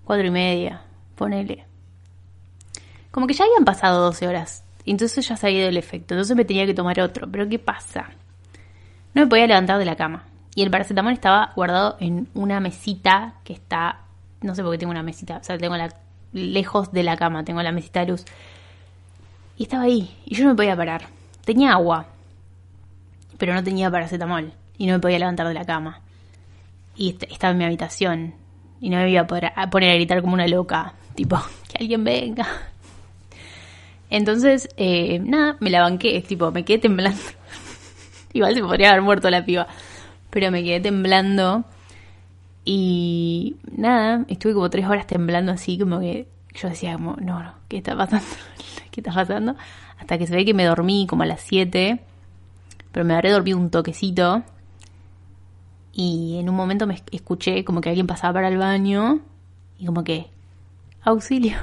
Cuatro 0.03 0.27
y 0.27 0.29
media, 0.29 0.83
ponele. 1.15 1.65
Como 3.09 3.25
que 3.25 3.33
ya 3.33 3.45
habían 3.45 3.65
pasado 3.65 4.03
12 4.03 4.27
horas. 4.27 4.63
Entonces 4.85 5.27
ya 5.27 5.35
se 5.37 5.47
había 5.47 5.61
ido 5.61 5.69
el 5.69 5.77
efecto. 5.77 6.13
Entonces 6.13 6.37
me 6.37 6.45
tenía 6.45 6.67
que 6.67 6.75
tomar 6.75 6.99
otro. 6.99 7.27
Pero 7.31 7.49
¿qué 7.49 7.57
pasa? 7.57 8.11
No 9.15 9.21
me 9.23 9.27
podía 9.27 9.47
levantar 9.47 9.79
de 9.79 9.85
la 9.85 9.95
cama. 9.95 10.23
Y 10.53 10.61
el 10.61 10.69
paracetamol 10.69 11.13
estaba 11.13 11.51
guardado 11.55 11.97
en 11.99 12.27
una 12.35 12.59
mesita 12.59 13.35
que 13.43 13.53
está. 13.53 14.01
No 14.41 14.53
sé 14.53 14.61
por 14.61 14.71
qué 14.73 14.77
tengo 14.77 14.91
una 14.91 15.03
mesita. 15.03 15.37
O 15.37 15.43
sea, 15.43 15.57
tengo 15.57 15.75
la. 15.75 15.93
lejos 16.33 16.91
de 16.91 17.01
la 17.01 17.17
cama. 17.17 17.43
Tengo 17.43 17.63
la 17.63 17.71
mesita 17.71 18.01
de 18.01 18.11
luz. 18.11 18.25
Y 19.57 19.63
estaba 19.63 19.83
ahí. 19.83 20.15
Y 20.25 20.35
yo 20.35 20.43
no 20.43 20.51
me 20.51 20.55
podía 20.55 20.75
parar. 20.75 21.07
Tenía 21.45 21.71
agua, 21.71 22.07
pero 23.37 23.53
no 23.53 23.63
tenía 23.63 23.89
paracetamol 23.89 24.51
y 24.77 24.87
no 24.87 24.93
me 24.93 24.99
podía 24.99 25.19
levantar 25.19 25.47
de 25.47 25.53
la 25.53 25.65
cama. 25.65 26.01
Y 26.95 27.17
estaba 27.29 27.51
en 27.51 27.57
mi 27.57 27.65
habitación 27.65 28.33
y 28.81 28.89
no 28.89 28.97
me 28.97 29.09
iba 29.09 29.21
a 29.21 29.27
poder 29.27 29.51
poner 29.71 29.91
a 29.91 29.95
gritar 29.95 30.21
como 30.21 30.33
una 30.33 30.47
loca, 30.47 30.93
tipo, 31.15 31.37
que 31.69 31.77
alguien 31.79 32.03
venga. 32.03 32.47
Entonces, 34.09 34.69
eh, 34.77 35.19
nada, 35.19 35.57
me 35.59 35.69
la 35.69 35.81
banqué, 35.81 36.21
tipo, 36.21 36.51
me 36.51 36.63
quedé 36.63 36.79
temblando. 36.79 37.21
Igual 38.35 38.53
se 38.53 38.61
podría 38.61 38.91
haber 38.91 39.01
muerto 39.01 39.29
la 39.29 39.45
piba, 39.45 39.67
pero 40.29 40.51
me 40.51 40.63
quedé 40.63 40.79
temblando 40.79 41.65
y 42.63 43.55
nada, 43.75 44.25
estuve 44.27 44.53
como 44.53 44.69
tres 44.69 44.85
horas 44.85 45.07
temblando 45.07 45.51
así, 45.51 45.79
como 45.79 45.99
que 45.99 46.27
yo 46.53 46.69
decía 46.69 46.93
como, 46.93 47.15
no, 47.15 47.41
no, 47.41 47.53
¿qué 47.67 47.77
está 47.77 47.95
pasando? 47.95 48.25
¿Qué 48.91 49.01
está 49.01 49.13
pasando? 49.13 49.55
hasta 49.99 50.17
que 50.17 50.27
se 50.27 50.35
ve 50.35 50.45
que 50.45 50.53
me 50.53 50.65
dormí 50.65 51.07
como 51.07 51.23
a 51.23 51.25
las 51.25 51.41
7, 51.41 51.99
pero 52.91 53.05
me 53.05 53.13
habré 53.13 53.31
dormido 53.31 53.57
un 53.57 53.69
toquecito. 53.69 54.43
Y 55.93 56.37
en 56.39 56.49
un 56.49 56.55
momento 56.55 56.87
me 56.87 57.01
escuché 57.11 57.63
como 57.63 57.81
que 57.81 57.89
alguien 57.89 58.07
pasaba 58.07 58.33
para 58.33 58.49
el 58.49 58.57
baño 58.57 59.21
y 59.79 59.85
como 59.85 60.03
que, 60.03 60.27
auxilio. 61.01 61.57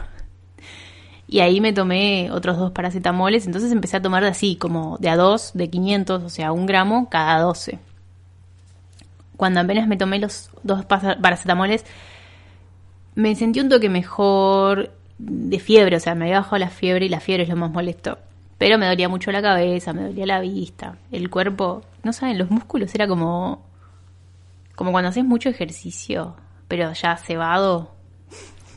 Y 1.33 1.41
ahí 1.41 1.63
me 1.63 1.73
tomé 1.73 2.31
otros 2.31 2.59
dos 2.59 2.73
paracetamoles, 2.73 3.47
entonces 3.47 3.73
empecé 3.73 3.97
a 3.97 4.03
tomar 4.03 4.23
de 4.23 4.29
así, 4.29 4.57
como 4.57 4.99
de 5.01 5.09
a 5.09 5.17
dos, 5.17 5.53
de 5.55 5.71
500, 5.71 6.23
o 6.23 6.29
sea, 6.29 6.53
un 6.53 6.67
gramo 6.67 7.09
cada 7.09 7.41
12. 7.41 7.79
Cuando 9.39 9.61
apenas 9.61 9.89
me 9.89 9.97
tomé 9.97 10.19
los 10.19 10.51
dos 10.63 10.85
paracetamoles, 10.85 11.87
me 13.15 13.35
sentí 13.35 13.61
un 13.61 13.71
toque 13.71 13.89
mejor, 13.89 14.91
de 15.17 15.59
fiebre, 15.59 15.97
o 15.97 16.01
sea, 16.01 16.15
me 16.15 16.27
había 16.27 16.41
bajado 16.41 16.59
la 16.59 16.69
fiebre 16.69 17.07
y 17.07 17.09
la 17.09 17.21
fiebre 17.21 17.45
es 17.45 17.49
lo 17.49 17.57
más 17.57 17.71
molesto. 17.71 18.19
Pero 18.59 18.77
me 18.77 18.87
dolía 18.87 19.09
mucho 19.09 19.33
la 19.33 19.41
cabeza, 19.41 19.95
me 19.95 20.03
dolía 20.03 20.27
la 20.27 20.41
vista, 20.41 20.99
el 21.11 21.31
cuerpo, 21.31 21.81
no 22.03 22.13
saben, 22.13 22.37
los 22.37 22.51
músculos 22.51 22.95
era 22.95 23.09
como 23.09 23.63
como 24.75 24.93
cuando 24.93 25.09
haces 25.09 25.25
mucho 25.25 25.49
ejercicio, 25.49 26.37
pero 26.69 26.93
ya 26.93 27.17
cebado. 27.17 27.95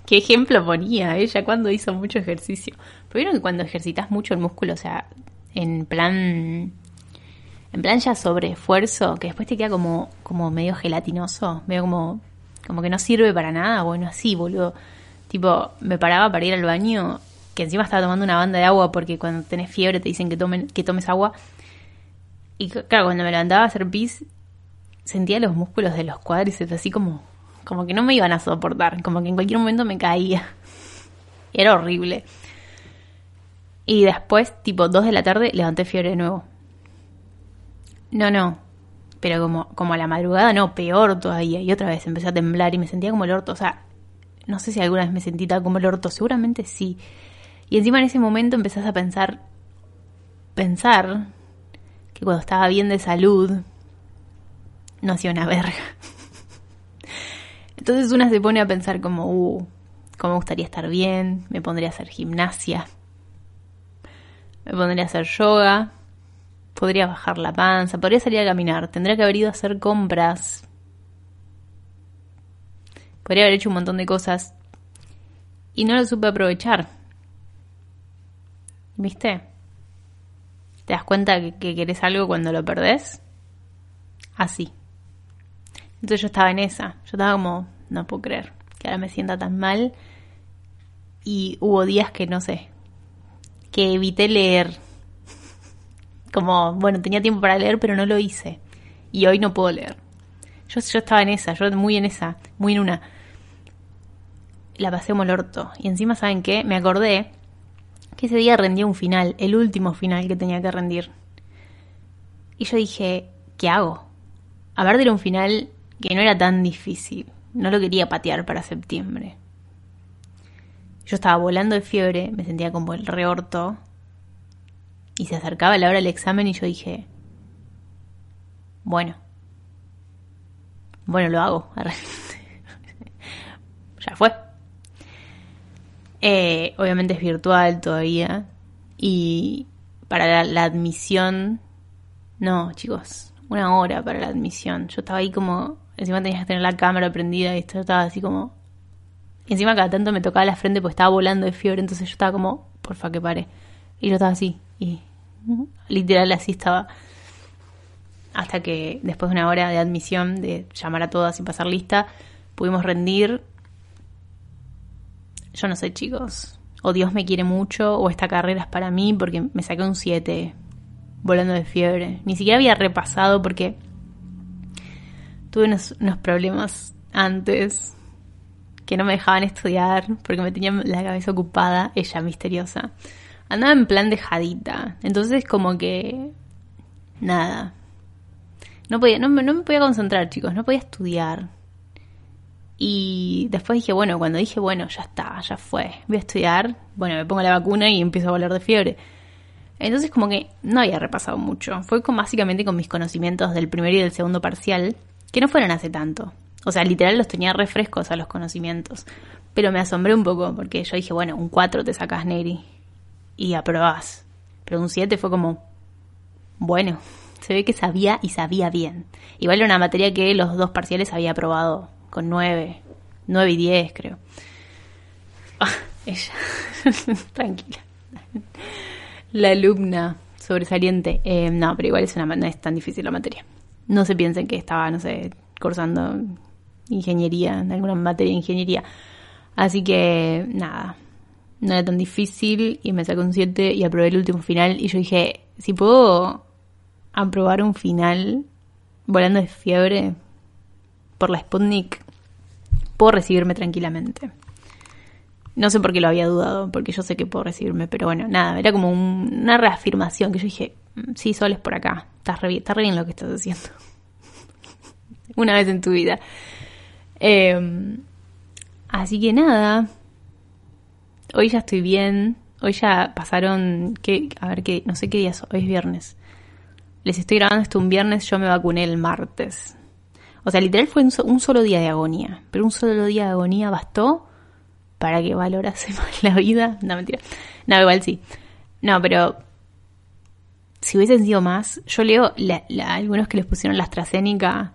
¿Qué 0.08 0.18
ejemplo 0.18 0.64
ponía 0.66 1.18
ella 1.18 1.44
cuando 1.44 1.70
hizo 1.70 1.94
mucho 1.94 2.20
ejercicio? 2.20 2.76
Pero 3.08 3.20
vieron 3.20 3.34
que 3.36 3.42
cuando 3.42 3.64
ejercitas 3.64 4.12
mucho 4.12 4.34
el 4.34 4.40
músculo, 4.40 4.74
o 4.74 4.78
sea, 4.78 5.08
en 5.54 5.86
plan 5.86 6.72
en 7.74 7.82
plan 7.82 8.00
ya 8.00 8.16
sobre 8.16 8.52
esfuerzo, 8.52 9.16
que 9.16 9.28
después 9.28 9.48
te 9.48 9.58
queda 9.58 9.70
como 9.70 10.10
como 10.24 10.52
medio 10.52 10.76
gelatinoso, 10.76 11.64
medio 11.68 11.82
como 11.82 12.22
como 12.68 12.82
que 12.82 12.90
no 12.90 13.00
sirve 13.00 13.34
para 13.34 13.52
nada, 13.52 13.84
bueno, 13.84 14.08
así, 14.08 14.36
boludo 14.36 14.74
Tipo, 15.28 15.72
me 15.80 15.98
paraba 15.98 16.32
para 16.32 16.46
ir 16.46 16.54
al 16.54 16.64
baño, 16.64 17.20
que 17.56 17.64
encima 17.64 17.84
estaba 17.84 18.04
tomando 18.04 18.24
una 18.24 18.38
banda 18.38 18.60
de 18.60 18.66
agua 18.66 18.92
porque 18.92 19.18
cuando 19.18 19.46
tenés 19.48 19.70
fiebre 19.70 20.00
te 20.00 20.10
dicen 20.10 20.30
que, 20.30 20.38
tomen, 20.38 20.68
que 20.68 20.84
tomes 20.84 21.10
agua. 21.10 21.34
Y 22.58 22.70
claro, 22.70 23.06
cuando 23.06 23.24
me 23.24 23.32
levantaba 23.32 23.64
a 23.64 23.68
hacer 23.68 23.90
pis, 23.90 24.24
sentía 25.04 25.40
los 25.40 25.56
músculos 25.56 25.96
de 25.96 26.04
los 26.04 26.20
cuádriceps 26.20 26.72
así 26.72 26.92
como, 26.92 27.22
como 27.66 27.86
que 27.86 27.94
no 27.94 28.04
me 28.04 28.14
iban 28.14 28.32
a 28.32 28.40
soportar, 28.40 29.02
como 29.04 29.22
que 29.22 29.30
en 29.30 29.36
cualquier 29.36 29.60
momento 29.60 29.84
me 29.84 29.98
caía. 29.98 30.48
Era 31.52 31.74
horrible. 31.74 32.24
Y 33.86 34.04
después, 34.04 34.54
tipo 34.64 34.88
dos 34.88 35.06
de 35.06 35.12
la 35.12 35.24
tarde, 35.24 35.52
levanté 35.54 35.86
fiebre 35.86 36.12
de 36.12 36.16
nuevo. 36.16 36.44
No, 38.12 38.32
no. 38.32 38.58
Pero 39.20 39.42
como, 39.42 39.68
como 39.70 39.94
a 39.94 39.98
la 39.98 40.08
madrugada, 40.08 40.54
no, 40.54 40.76
peor 40.76 41.20
todavía. 41.20 41.62
Y 41.62 41.72
otra 41.72 41.88
vez 41.88 42.06
empecé 42.08 42.28
a 42.28 42.34
temblar 42.34 42.74
y 42.74 42.78
me 42.78 42.88
sentía 42.88 43.12
como 43.12 43.26
el 43.26 43.32
orto. 43.32 43.52
O 43.52 43.56
sea, 43.56 43.84
no 44.48 44.60
sé 44.60 44.72
si 44.72 44.82
alguna 44.82 45.04
vez 45.04 45.12
me 45.12 45.22
sentí 45.22 45.48
tal 45.48 45.64
como 45.64 45.78
el 45.78 45.86
orto, 45.86 46.10
seguramente 46.10 46.64
sí. 46.64 46.98
Y 47.70 47.78
encima 47.78 48.00
en 48.00 48.06
ese 48.06 48.20
momento 48.20 48.56
empezás 48.56 48.86
a 48.86 48.94
pensar, 48.94 49.42
pensar 50.54 51.28
que 52.14 52.24
cuando 52.24 52.40
estaba 52.40 52.68
bien 52.68 52.90
de 52.90 53.00
salud, 53.00 53.52
no 55.02 55.14
hacía 55.14 55.32
una 55.32 55.46
verga. 55.46 55.74
Entonces 57.78 58.12
una 58.12 58.30
se 58.30 58.40
pone 58.42 58.62
a 58.62 58.66
pensar 58.66 59.02
como, 59.02 59.32
uh, 59.32 59.68
cómo 60.18 60.34
me 60.34 60.38
gustaría 60.38 60.66
estar 60.66 60.88
bien, 60.88 61.46
me 61.50 61.62
pondría 61.62 61.90
a 61.90 61.92
hacer 61.92 62.08
gimnasia, 62.08 62.86
me 64.66 64.72
pondría 64.72 65.04
a 65.04 65.08
hacer 65.08 65.26
yoga, 65.26 65.92
podría 66.74 67.08
bajar 67.08 67.38
la 67.38 67.54
panza, 67.54 67.98
podría 68.00 68.20
salir 68.20 68.40
a 68.40 68.46
caminar, 68.46 68.88
tendría 68.90 69.16
que 69.16 69.24
haber 69.24 69.36
ido 69.36 69.50
a 69.50 69.52
hacer 69.52 69.80
compras, 69.80 70.68
Podría 73.26 73.46
haber 73.46 73.56
hecho 73.56 73.70
un 73.70 73.76
montón 73.76 73.98
de 73.98 74.06
cosas 74.06 74.54
y 75.74 75.86
no 75.86 75.96
lo 75.96 76.06
supe 76.06 76.28
aprovechar. 76.28 76.88
¿Viste? 78.98 79.42
¿Te 80.86 80.94
das 80.94 81.04
cuenta 81.04 81.42
que, 81.58 81.76
querés 81.76 82.04
algo 82.04 82.28
cuando 82.28 82.52
lo 82.52 82.64
perdés? 82.64 83.24
Así. 84.38 84.72
Entonces 86.06 86.22
yo 86.22 86.28
estaba 86.28 86.52
en 86.52 86.60
esa. 86.60 86.98
Yo 87.06 87.14
estaba 87.14 87.32
como, 87.32 87.68
no 87.90 88.06
puedo 88.06 88.22
creer 88.22 88.54
que 88.78 88.90
ahora 88.90 89.00
me 89.00 89.10
sienta 89.10 89.40
tan 89.40 89.58
mal. 89.58 89.94
Y 91.24 91.58
hubo 91.62 91.84
días 91.84 92.12
que 92.12 92.28
no 92.28 92.42
sé, 92.42 92.70
que 93.72 93.94
evité 93.94 94.28
leer. 94.28 94.78
Como, 96.32 96.74
bueno, 96.74 97.02
tenía 97.02 97.24
tiempo 97.24 97.42
para 97.42 97.58
leer, 97.58 97.80
pero 97.80 97.96
no 97.96 98.06
lo 98.06 98.20
hice. 98.20 98.60
Y 99.12 99.26
hoy 99.26 99.40
no 99.40 99.52
puedo 99.52 99.72
leer. 99.72 99.96
Yo, 100.70 100.80
yo 100.80 101.00
estaba 101.00 101.24
en 101.24 101.30
esa, 101.30 101.54
yo 101.54 101.72
muy 101.72 101.98
en 101.98 102.06
esa, 102.06 102.38
muy 102.60 102.74
en 102.74 102.82
una 102.82 103.02
la 104.78 104.92
pasé 104.92 105.14
como 105.14 105.24
el 105.24 105.32
orto. 105.32 105.72
Y 105.80 105.88
encima, 105.88 106.14
¿saben 106.14 106.44
qué? 106.44 106.64
Me 106.64 106.76
acordé 106.76 107.32
que 108.16 108.28
ese 108.28 108.36
día 108.36 108.58
rendía 108.58 108.86
un 108.86 108.94
final, 108.94 109.34
el 109.40 109.56
último 109.56 109.96
final 109.96 110.28
que 110.28 110.36
tenía 110.36 110.62
que 110.62 110.70
rendir. 110.70 111.10
Y 112.60 112.66
yo 112.66 112.78
dije, 112.78 113.30
¿qué 113.58 113.70
hago? 113.70 114.06
Aparte 114.76 115.02
era 115.02 115.12
un 115.12 115.20
final 115.20 115.70
que 116.02 116.16
no 116.16 116.22
era 116.22 116.38
tan 116.38 116.64
difícil. 116.64 117.32
No 117.54 117.72
lo 117.72 117.80
quería 117.80 118.10
patear 118.10 118.46
para 118.46 118.64
septiembre. 118.64 119.38
Yo 121.06 121.16
estaba 121.16 121.38
volando 121.38 121.76
de 121.76 121.82
fiebre, 121.82 122.32
me 122.32 122.44
sentía 122.44 122.72
como 122.72 122.94
el 122.94 123.06
reorto. 123.06 123.78
Y 125.18 125.28
se 125.28 125.36
acercaba 125.36 125.78
la 125.78 125.88
hora 125.88 125.98
del 125.98 126.08
examen 126.08 126.48
y 126.48 126.54
yo 126.54 126.66
dije, 126.66 127.06
bueno, 128.84 129.16
bueno, 131.06 131.30
lo 131.30 131.42
hago. 131.42 131.72
ya 134.06 134.16
fue. 134.16 134.34
Eh, 136.22 136.74
obviamente 136.78 137.14
es 137.14 137.20
virtual 137.20 137.82
todavía. 137.82 138.46
Y 138.98 139.68
para 140.08 140.44
la, 140.44 140.64
admisión, 140.64 141.60
no, 142.40 142.72
chicos, 142.74 143.34
una 143.50 143.78
hora 143.78 144.04
para 144.04 144.20
la 144.20 144.28
admisión. 144.28 144.88
Yo 144.88 145.02
estaba 145.02 145.20
ahí 145.20 145.32
como, 145.32 145.78
encima 145.98 146.22
tenías 146.22 146.42
que 146.42 146.48
tener 146.48 146.62
la 146.62 146.76
cámara 146.76 147.12
prendida 147.12 147.56
y 147.56 147.60
esto 147.60 147.80
estaba 147.80 148.04
así 148.04 148.22
como... 148.22 148.54
Y 149.48 149.54
encima 149.54 149.76
cada 149.76 149.90
tanto 149.90 150.12
me 150.12 150.22
tocaba 150.22 150.46
la 150.46 150.56
frente 150.56 150.82
porque 150.82 150.94
estaba 150.94 151.10
volando 151.10 151.46
de 151.46 151.52
fiebre, 151.52 151.82
entonces 151.82 152.08
yo 152.08 152.14
estaba 152.14 152.32
como, 152.32 152.68
porfa 152.82 153.12
que 153.12 153.22
pare. 153.22 153.48
Y 154.00 154.10
yo 154.10 154.16
estaba 154.16 154.32
así, 154.32 154.60
y 154.80 155.00
literal 155.88 156.32
así 156.32 156.52
estaba. 156.52 156.88
Hasta 158.34 158.62
que 158.62 159.00
después 159.04 159.30
de 159.30 159.38
una 159.38 159.48
hora 159.48 159.70
de 159.70 159.78
admisión, 159.78 160.42
de 160.42 160.68
llamar 160.74 161.04
a 161.04 161.10
todas 161.10 161.40
y 161.40 161.44
pasar 161.44 161.68
lista, 161.68 162.08
pudimos 162.56 162.84
rendir 162.84 163.44
yo 165.56 165.68
no 165.68 165.76
sé, 165.76 165.94
chicos, 165.94 166.60
o 166.84 166.94
Dios 166.94 167.14
me 167.14 167.26
quiere 167.26 167.44
mucho, 167.44 167.98
o 167.98 168.10
esta 168.10 168.28
carrera 168.28 168.62
es 168.62 168.68
para 168.68 168.92
mí 168.92 169.14
porque 169.14 169.44
me 169.54 169.64
saqué 169.64 169.84
un 169.84 169.96
7 169.96 170.54
volando 171.24 171.54
de 171.54 171.66
fiebre. 171.66 172.20
Ni 172.26 172.36
siquiera 172.36 172.58
había 172.58 172.76
repasado 172.76 173.42
porque 173.42 173.76
tuve 175.56 175.68
unos, 175.68 175.96
problemas 176.22 176.94
antes 177.14 177.96
que 178.86 178.98
no 178.98 179.06
me 179.06 179.14
dejaban 179.14 179.44
estudiar 179.44 180.06
porque 180.22 180.42
me 180.42 180.52
tenían 180.52 180.82
la 180.84 181.02
cabeza 181.02 181.32
ocupada, 181.32 181.94
ella 181.96 182.20
misteriosa. 182.20 182.92
Andaba 183.48 183.72
en 183.72 183.86
plan 183.86 184.10
dejadita. 184.10 184.98
Entonces 185.02 185.46
como 185.46 185.78
que... 185.78 186.32
Nada. 187.22 187.74
No, 188.90 189.00
podía, 189.00 189.18
no, 189.18 189.30
no 189.30 189.54
me 189.54 189.62
podía 189.62 189.80
concentrar, 189.80 190.28
chicos. 190.28 190.54
No 190.54 190.66
podía 190.66 190.80
estudiar. 190.80 191.48
Y 192.78 193.48
después 193.50 193.78
dije, 193.78 193.94
bueno, 193.94 194.20
cuando 194.20 194.38
dije, 194.38 194.60
bueno, 194.60 194.90
ya 194.90 195.04
está, 195.04 195.40
ya 195.40 195.56
fue, 195.56 195.90
voy 196.10 196.18
a 196.18 196.20
estudiar, 196.20 196.76
bueno, 196.98 197.16
me 197.16 197.26
pongo 197.26 197.42
la 197.42 197.58
vacuna 197.58 197.90
y 197.90 198.02
empiezo 198.02 198.28
a 198.28 198.32
volar 198.32 198.52
de 198.52 198.60
fiebre. 198.60 198.98
Entonces 199.80 200.12
como 200.12 200.28
que 200.28 200.50
no 200.64 200.82
había 200.82 201.00
repasado 201.00 201.38
mucho. 201.38 201.82
Fue 201.84 202.02
con, 202.04 202.18
básicamente 202.18 202.66
con 202.66 202.76
mis 202.76 202.90
conocimientos 202.90 203.54
del 203.54 203.70
primer 203.70 203.94
y 203.94 204.00
del 204.00 204.12
segundo 204.12 204.42
parcial, 204.42 204.98
que 205.36 205.42
no 205.42 205.50
fueron 205.50 205.72
hace 205.72 205.90
tanto. 205.90 206.32
O 206.64 206.72
sea, 206.72 206.86
literal 206.86 207.18
los 207.18 207.28
tenía 207.28 207.52
refrescos 207.52 208.10
a 208.10 208.16
los 208.16 208.28
conocimientos. 208.28 209.06
Pero 209.54 209.70
me 209.74 209.82
asombré 209.82 210.16
un 210.16 210.24
poco 210.24 210.56
porque 210.56 210.82
yo 210.86 210.96
dije, 210.96 211.12
bueno, 211.12 211.36
un 211.36 211.50
4 211.50 211.84
te 211.84 211.94
sacas, 211.94 212.26
Neri. 212.26 212.64
Y 213.36 213.54
aprobás. 213.54 214.26
Pero 214.64 214.80
un 214.80 214.88
7 214.88 215.18
fue 215.18 215.30
como, 215.30 215.62
bueno, 216.58 217.00
se 217.42 217.54
ve 217.54 217.66
que 217.66 217.74
sabía 217.74 218.18
y 218.22 218.30
sabía 218.30 218.70
bien. 218.70 219.08
Igual 219.38 219.58
era 219.58 219.66
una 219.66 219.78
materia 219.78 220.14
que 220.14 220.34
los 220.36 220.56
dos 220.56 220.70
parciales 220.70 221.12
había 221.12 221.32
aprobado 221.32 221.90
con 222.12 222.30
nueve, 222.30 222.80
nueve 223.28 223.52
y 223.52 223.58
diez 223.58 223.92
creo. 223.94 224.18
Ah, 225.60 225.68
ella, 226.06 226.32
tranquila. 227.34 227.80
La 229.34 229.50
alumna 229.50 230.16
sobresaliente. 230.40 231.20
Eh, 231.26 231.50
no, 231.52 231.76
pero 231.76 231.88
igual 231.88 232.06
es 232.06 232.16
una, 232.16 232.26
no 232.26 232.46
es 232.46 232.62
tan 232.62 232.74
difícil 232.74 233.04
la 233.04 233.12
materia. 233.12 233.44
No 233.88 234.06
se 234.06 234.16
piensen 234.16 234.48
que 234.48 234.56
estaba, 234.56 234.90
no 234.92 235.00
sé, 235.00 235.32
cursando 235.60 236.20
ingeniería, 236.90 237.60
en 237.60 237.72
alguna 237.72 237.96
materia 237.96 238.32
de 238.32 238.38
ingeniería. 238.38 238.84
Así 239.56 239.84
que, 239.84 240.46
nada, 240.50 240.96
no 241.62 241.74
era 241.74 241.86
tan 241.86 241.98
difícil 241.98 242.80
y 242.84 242.94
me 242.94 243.06
sacó 243.06 243.22
un 243.22 243.34
7 243.34 243.74
y 243.74 243.84
aprobé 243.84 244.08
el 244.10 244.18
último 244.18 244.42
final. 244.42 244.80
Y 244.80 244.88
yo 244.88 244.98
dije, 244.98 245.42
si 245.58 245.74
puedo 245.74 246.46
aprobar 247.14 247.64
un 247.64 247.74
final 247.74 248.44
volando 249.08 249.40
de 249.40 249.48
fiebre 249.48 250.14
por 251.18 251.30
la 251.30 251.40
Sputnik, 251.40 252.04
puedo 252.98 253.12
recibirme 253.12 253.56
tranquilamente. 253.56 254.32
No 255.56 255.70
sé 255.70 255.80
por 255.80 255.94
qué 255.94 256.02
lo 256.02 256.10
había 256.10 256.28
dudado, 256.28 256.70
porque 256.72 256.92
yo 256.92 257.02
sé 257.02 257.16
que 257.16 257.26
puedo 257.26 257.44
recibirme, 257.44 257.88
pero 257.88 258.08
bueno, 258.08 258.28
nada, 258.28 258.60
era 258.60 258.74
como 258.74 258.92
una 258.92 259.58
reafirmación 259.58 260.34
que 260.34 260.40
yo 260.40 260.44
dije, 260.44 260.74
mm, 260.96 261.14
sí, 261.16 261.34
Sol 261.34 261.54
es 261.54 261.60
por 261.60 261.74
acá, 261.74 262.08
estás 262.26 262.42
re, 262.42 262.58
está 262.58 262.74
re 262.74 262.82
bien 262.82 262.96
lo 262.96 263.06
que 263.06 263.12
estás 263.12 263.32
haciendo. 263.32 263.70
una 265.36 265.54
vez 265.54 265.68
en 265.68 265.80
tu 265.80 265.92
vida. 265.92 266.20
Em, 267.20 268.00
así 268.88 269.20
que 269.20 269.32
nada, 269.32 269.88
hoy 271.36 271.50
ya 271.50 271.60
estoy 271.60 271.82
bien, 271.82 272.36
hoy 272.62 272.72
ya 272.74 273.14
pasaron, 273.16 273.94
a 274.42 274.48
ver, 274.48 274.64
qué, 274.64 274.82
no 274.86 274.96
sé 274.96 275.08
qué 275.08 275.20
día 275.20 275.30
es, 275.30 275.44
hoy 275.44 275.60
es 275.60 275.68
viernes. 275.68 276.18
Les 277.04 277.20
estoy 277.20 277.38
grabando 277.38 277.62
esto 277.62 277.78
un 277.78 277.90
viernes, 277.90 278.28
yo 278.28 278.40
me 278.40 278.48
vacuné 278.48 278.84
el 278.84 278.98
martes. 278.98 279.78
O 280.44 280.50
sea, 280.50 280.62
literal 280.62 280.88
fue 280.88 281.04
un, 281.04 281.40
solo 281.40 281.62
día 281.62 281.80
de 281.80 281.90
agonía. 281.90 282.42
Pero 282.50 282.66
un 282.66 282.72
solo 282.72 283.06
día 283.06 283.26
de 283.26 283.32
agonía 283.32 283.70
bastó 283.70 284.28
para 284.98 285.22
que 285.22 285.36
valorase 285.36 285.94
más 285.98 286.24
la 286.24 286.36
vida. 286.36 286.80
No, 286.82 286.96
mentira. 286.96 287.20
No, 287.68 287.80
igual 287.80 288.02
sí. 288.02 288.20
No, 288.82 289.00
pero 289.02 289.38
si 290.86 290.98
hubiesen 290.98 291.26
sido 291.26 291.42
más, 291.42 291.82
yo 291.88 292.04
leo 292.04 292.32
algunos 292.86 293.28
que 293.28 293.38
les 293.38 293.46
pusieron 293.48 293.76
la 293.76 293.86
AstraZeneca 293.86 294.74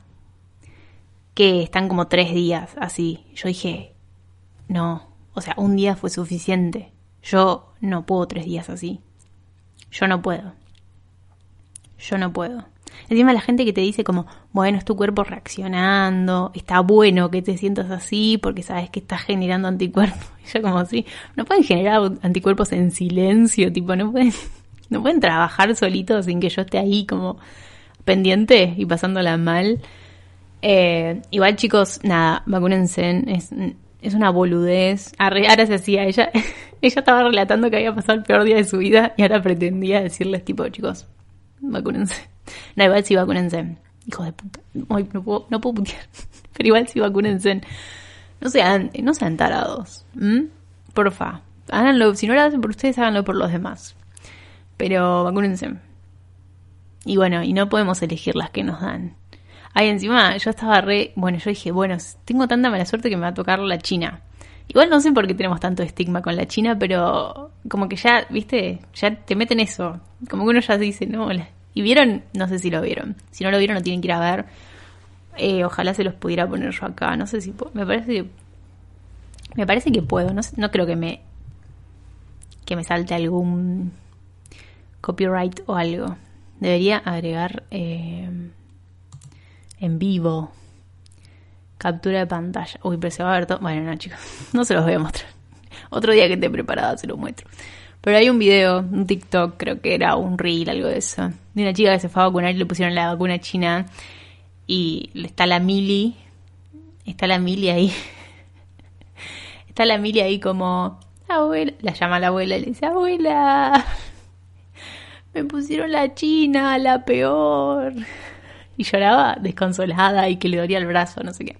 que 1.35 1.62
están 1.62 1.87
como 1.87 2.09
tres 2.09 2.35
días 2.35 2.73
así. 2.81 3.27
Yo 3.37 3.46
dije, 3.46 3.94
no, 4.66 5.07
o 5.35 5.40
sea, 5.40 5.55
un 5.57 5.77
día 5.77 5.94
fue 5.94 6.11
suficiente. 6.11 6.90
Yo 7.23 7.75
no 7.81 8.07
puedo 8.07 8.27
tres 8.27 8.44
días 8.44 8.68
así. 8.70 8.99
Yo 9.92 10.09
no 10.09 10.20
puedo. 10.20 10.55
Yo 11.96 12.18
no 12.18 12.33
puedo. 12.33 12.64
Encima 13.09 13.33
la 13.33 13.40
gente 13.40 13.64
que 13.64 13.73
te 13.73 13.81
dice 13.81 14.03
como, 14.03 14.27
bueno, 14.51 14.79
es 14.79 14.85
tu 14.85 14.96
cuerpo 14.96 15.23
reaccionando, 15.23 16.51
está 16.55 16.81
bueno 16.81 17.31
que 17.31 17.40
te 17.40 17.57
sientas 17.57 17.88
así 17.92 18.37
porque 18.37 18.64
sabes 18.64 18.90
que 18.90 18.99
estás 18.99 19.23
generando 19.23 19.68
anticuerpos. 19.68 20.27
Y 20.44 20.53
yo 20.55 20.62
como 20.62 20.79
así, 20.79 21.07
no 21.37 21.44
pueden 21.44 21.62
generar 21.62 22.03
anticuerpos 22.23 22.73
en 22.73 22.90
silencio, 22.90 23.73
tipo, 23.73 23.94
no 23.94 24.11
pueden, 24.11 24.33
no 24.90 25.00
pueden 25.03 25.20
trabajar 25.20 25.74
solitos 25.74 26.26
sin 26.26 26.40
que 26.40 26.50
yo 26.50 26.62
esté 26.62 26.79
ahí 26.79 27.07
como 27.07 27.38
pendiente 28.05 28.74
y 28.76 28.85
pasándola 28.85 29.37
mal. 29.37 29.81
Eh, 30.62 31.22
igual 31.31 31.57
chicos, 31.57 32.00
nada, 32.03 32.42
vacúnense, 32.46 33.22
es, 33.29 33.50
es 34.03 34.14
una 34.14 34.31
boludez. 34.31 35.12
Ahora 35.18 35.66
se 35.66 35.74
hacía, 35.74 36.05
ella, 36.05 36.31
ella 36.83 37.00
estaba 37.00 37.22
relatando 37.22 37.70
que 37.70 37.76
había 37.76 37.94
pasado 37.94 38.18
el 38.18 38.24
peor 38.24 38.44
día 38.44 38.57
de 38.57 38.64
su 38.64 38.79
vida 38.79 39.14
y 39.16 39.22
ahora 39.22 39.40
pretendía 39.40 40.03
decirles 40.03 40.44
tipo, 40.44 40.68
chicos, 40.68 41.07
vacúnense. 41.61 42.29
No, 42.74 42.85
igual 42.85 43.05
sí 43.05 43.14
vacúnense. 43.14 43.76
Hijos 44.07 44.26
de 44.26 44.33
puta. 44.33 44.61
no 44.74 45.22
puedo, 45.22 45.46
no 45.50 45.61
puedo 45.61 45.74
putear. 45.74 46.03
Pero 46.57 46.66
igual 46.66 46.88
sí 46.88 46.98
vacúnense. 47.00 47.61
No 48.40 48.50
sean, 48.50 48.90
no 49.00 49.14
sean 49.14 49.37
tarados. 49.37 50.05
Porfa. 50.94 51.42
Háganlo. 51.70 52.14
Si 52.14 52.26
no 52.26 52.35
lo 52.35 52.40
hacen 52.40 52.61
por 52.61 52.70
ustedes, 52.70 52.98
háganlo 52.98 53.22
por 53.24 53.37
los 53.37 53.53
demás. 53.53 53.94
Pero 54.80 55.24
vacúnense. 55.24 55.74
Y 57.04 57.18
bueno, 57.18 57.42
y 57.42 57.52
no 57.52 57.68
podemos 57.68 58.00
elegir 58.00 58.34
las 58.34 58.48
que 58.48 58.64
nos 58.64 58.80
dan. 58.80 59.14
Ahí 59.74 59.88
encima 59.88 60.34
yo 60.38 60.48
estaba 60.48 60.80
re... 60.80 61.12
Bueno, 61.16 61.36
yo 61.36 61.50
dije, 61.50 61.70
bueno, 61.70 61.98
tengo 62.24 62.48
tanta 62.48 62.70
mala 62.70 62.86
suerte 62.86 63.10
que 63.10 63.16
me 63.16 63.22
va 63.24 63.28
a 63.28 63.34
tocar 63.34 63.58
la 63.58 63.76
China. 63.76 64.22
Igual 64.68 64.88
no 64.88 64.98
sé 65.02 65.12
por 65.12 65.26
qué 65.26 65.34
tenemos 65.34 65.60
tanto 65.60 65.82
estigma 65.82 66.22
con 66.22 66.34
la 66.34 66.46
China, 66.46 66.78
pero 66.78 67.50
como 67.68 67.90
que 67.90 67.96
ya, 67.96 68.26
viste, 68.30 68.80
ya 68.94 69.14
te 69.14 69.36
meten 69.36 69.60
eso. 69.60 70.00
Como 70.30 70.44
que 70.44 70.50
uno 70.50 70.60
ya 70.60 70.78
dice, 70.78 71.06
no, 71.06 71.28
y 71.74 71.82
vieron, 71.82 72.22
no 72.32 72.48
sé 72.48 72.58
si 72.58 72.70
lo 72.70 72.80
vieron. 72.80 73.16
Si 73.32 73.44
no 73.44 73.50
lo 73.50 73.58
vieron, 73.58 73.74
lo 73.74 73.82
tienen 73.82 74.00
que 74.00 74.08
ir 74.08 74.12
a 74.12 74.20
ver. 74.20 74.46
Eh, 75.36 75.62
ojalá 75.62 75.92
se 75.92 76.04
los 76.04 76.14
pudiera 76.14 76.48
poner 76.48 76.70
yo 76.70 76.86
acá. 76.86 77.16
No 77.16 77.26
sé 77.26 77.42
si 77.42 77.52
me 77.74 77.84
parece 77.84 78.14
que 78.14 78.30
me 79.56 79.66
parece 79.66 79.92
que 79.92 80.00
puedo. 80.00 80.32
No, 80.32 80.40
no 80.56 80.70
creo 80.70 80.86
que 80.86 80.96
me 80.96 81.20
que 82.64 82.76
me 82.76 82.84
salte 82.84 83.14
algún 83.14 83.92
copyright 85.00 85.60
o 85.66 85.74
algo. 85.74 86.16
Debería 86.58 86.98
agregar 86.98 87.64
eh, 87.70 88.28
en 89.80 89.98
vivo 89.98 90.52
captura 91.78 92.18
de 92.20 92.26
pantalla. 92.26 92.78
Uy, 92.82 92.98
pero 92.98 93.10
se 93.10 93.22
va 93.22 93.34
a 93.34 93.38
ver 93.38 93.46
todo. 93.46 93.58
Bueno, 93.60 93.82
no, 93.82 93.96
chicos, 93.96 94.18
no 94.52 94.64
se 94.64 94.74
los 94.74 94.84
voy 94.84 94.94
a 94.94 94.98
mostrar. 94.98 95.30
Otro 95.90 96.12
día 96.12 96.26
que 96.28 96.34
esté 96.34 96.50
preparada 96.50 96.96
se 96.98 97.06
los 97.06 97.18
muestro. 97.18 97.48
Pero 98.00 98.16
hay 98.16 98.30
un 98.30 98.38
video, 98.38 98.80
un 98.80 99.06
TikTok, 99.06 99.56
creo 99.56 99.80
que 99.80 99.94
era 99.94 100.16
un 100.16 100.38
reel, 100.38 100.70
algo 100.70 100.88
de 100.88 100.98
eso, 100.98 101.30
de 101.54 101.62
una 101.62 101.74
chica 101.74 101.92
que 101.92 102.00
se 102.00 102.08
fue 102.08 102.22
a 102.22 102.26
vacunar 102.26 102.54
y 102.54 102.58
le 102.58 102.64
pusieron 102.66 102.94
la 102.94 103.12
vacuna 103.12 103.38
china. 103.40 103.86
Y 104.66 105.10
está 105.14 105.46
la 105.46 105.58
Mili, 105.58 106.16
está 107.04 107.26
la 107.26 107.38
Mili 107.38 107.68
ahí. 107.68 107.92
está 109.68 109.84
la 109.84 109.94
Emilia 109.94 110.24
ahí 110.24 110.38
como, 110.40 111.00
abuela, 111.28 111.72
la 111.80 111.92
llama 111.92 112.20
la 112.20 112.26
abuela 112.28 112.56
y 112.56 112.60
le 112.60 112.66
dice, 112.66 112.86
abuela, 112.86 113.84
me 115.34 115.44
pusieron 115.44 115.92
la 115.92 116.14
china, 116.14 116.78
la 116.78 117.04
peor. 117.04 117.94
Y 118.76 118.84
lloraba 118.84 119.36
desconsolada 119.40 120.28
y 120.28 120.36
que 120.36 120.48
le 120.48 120.56
dolía 120.56 120.78
el 120.78 120.86
brazo, 120.86 121.22
no 121.22 121.32
sé 121.32 121.44
qué. 121.44 121.56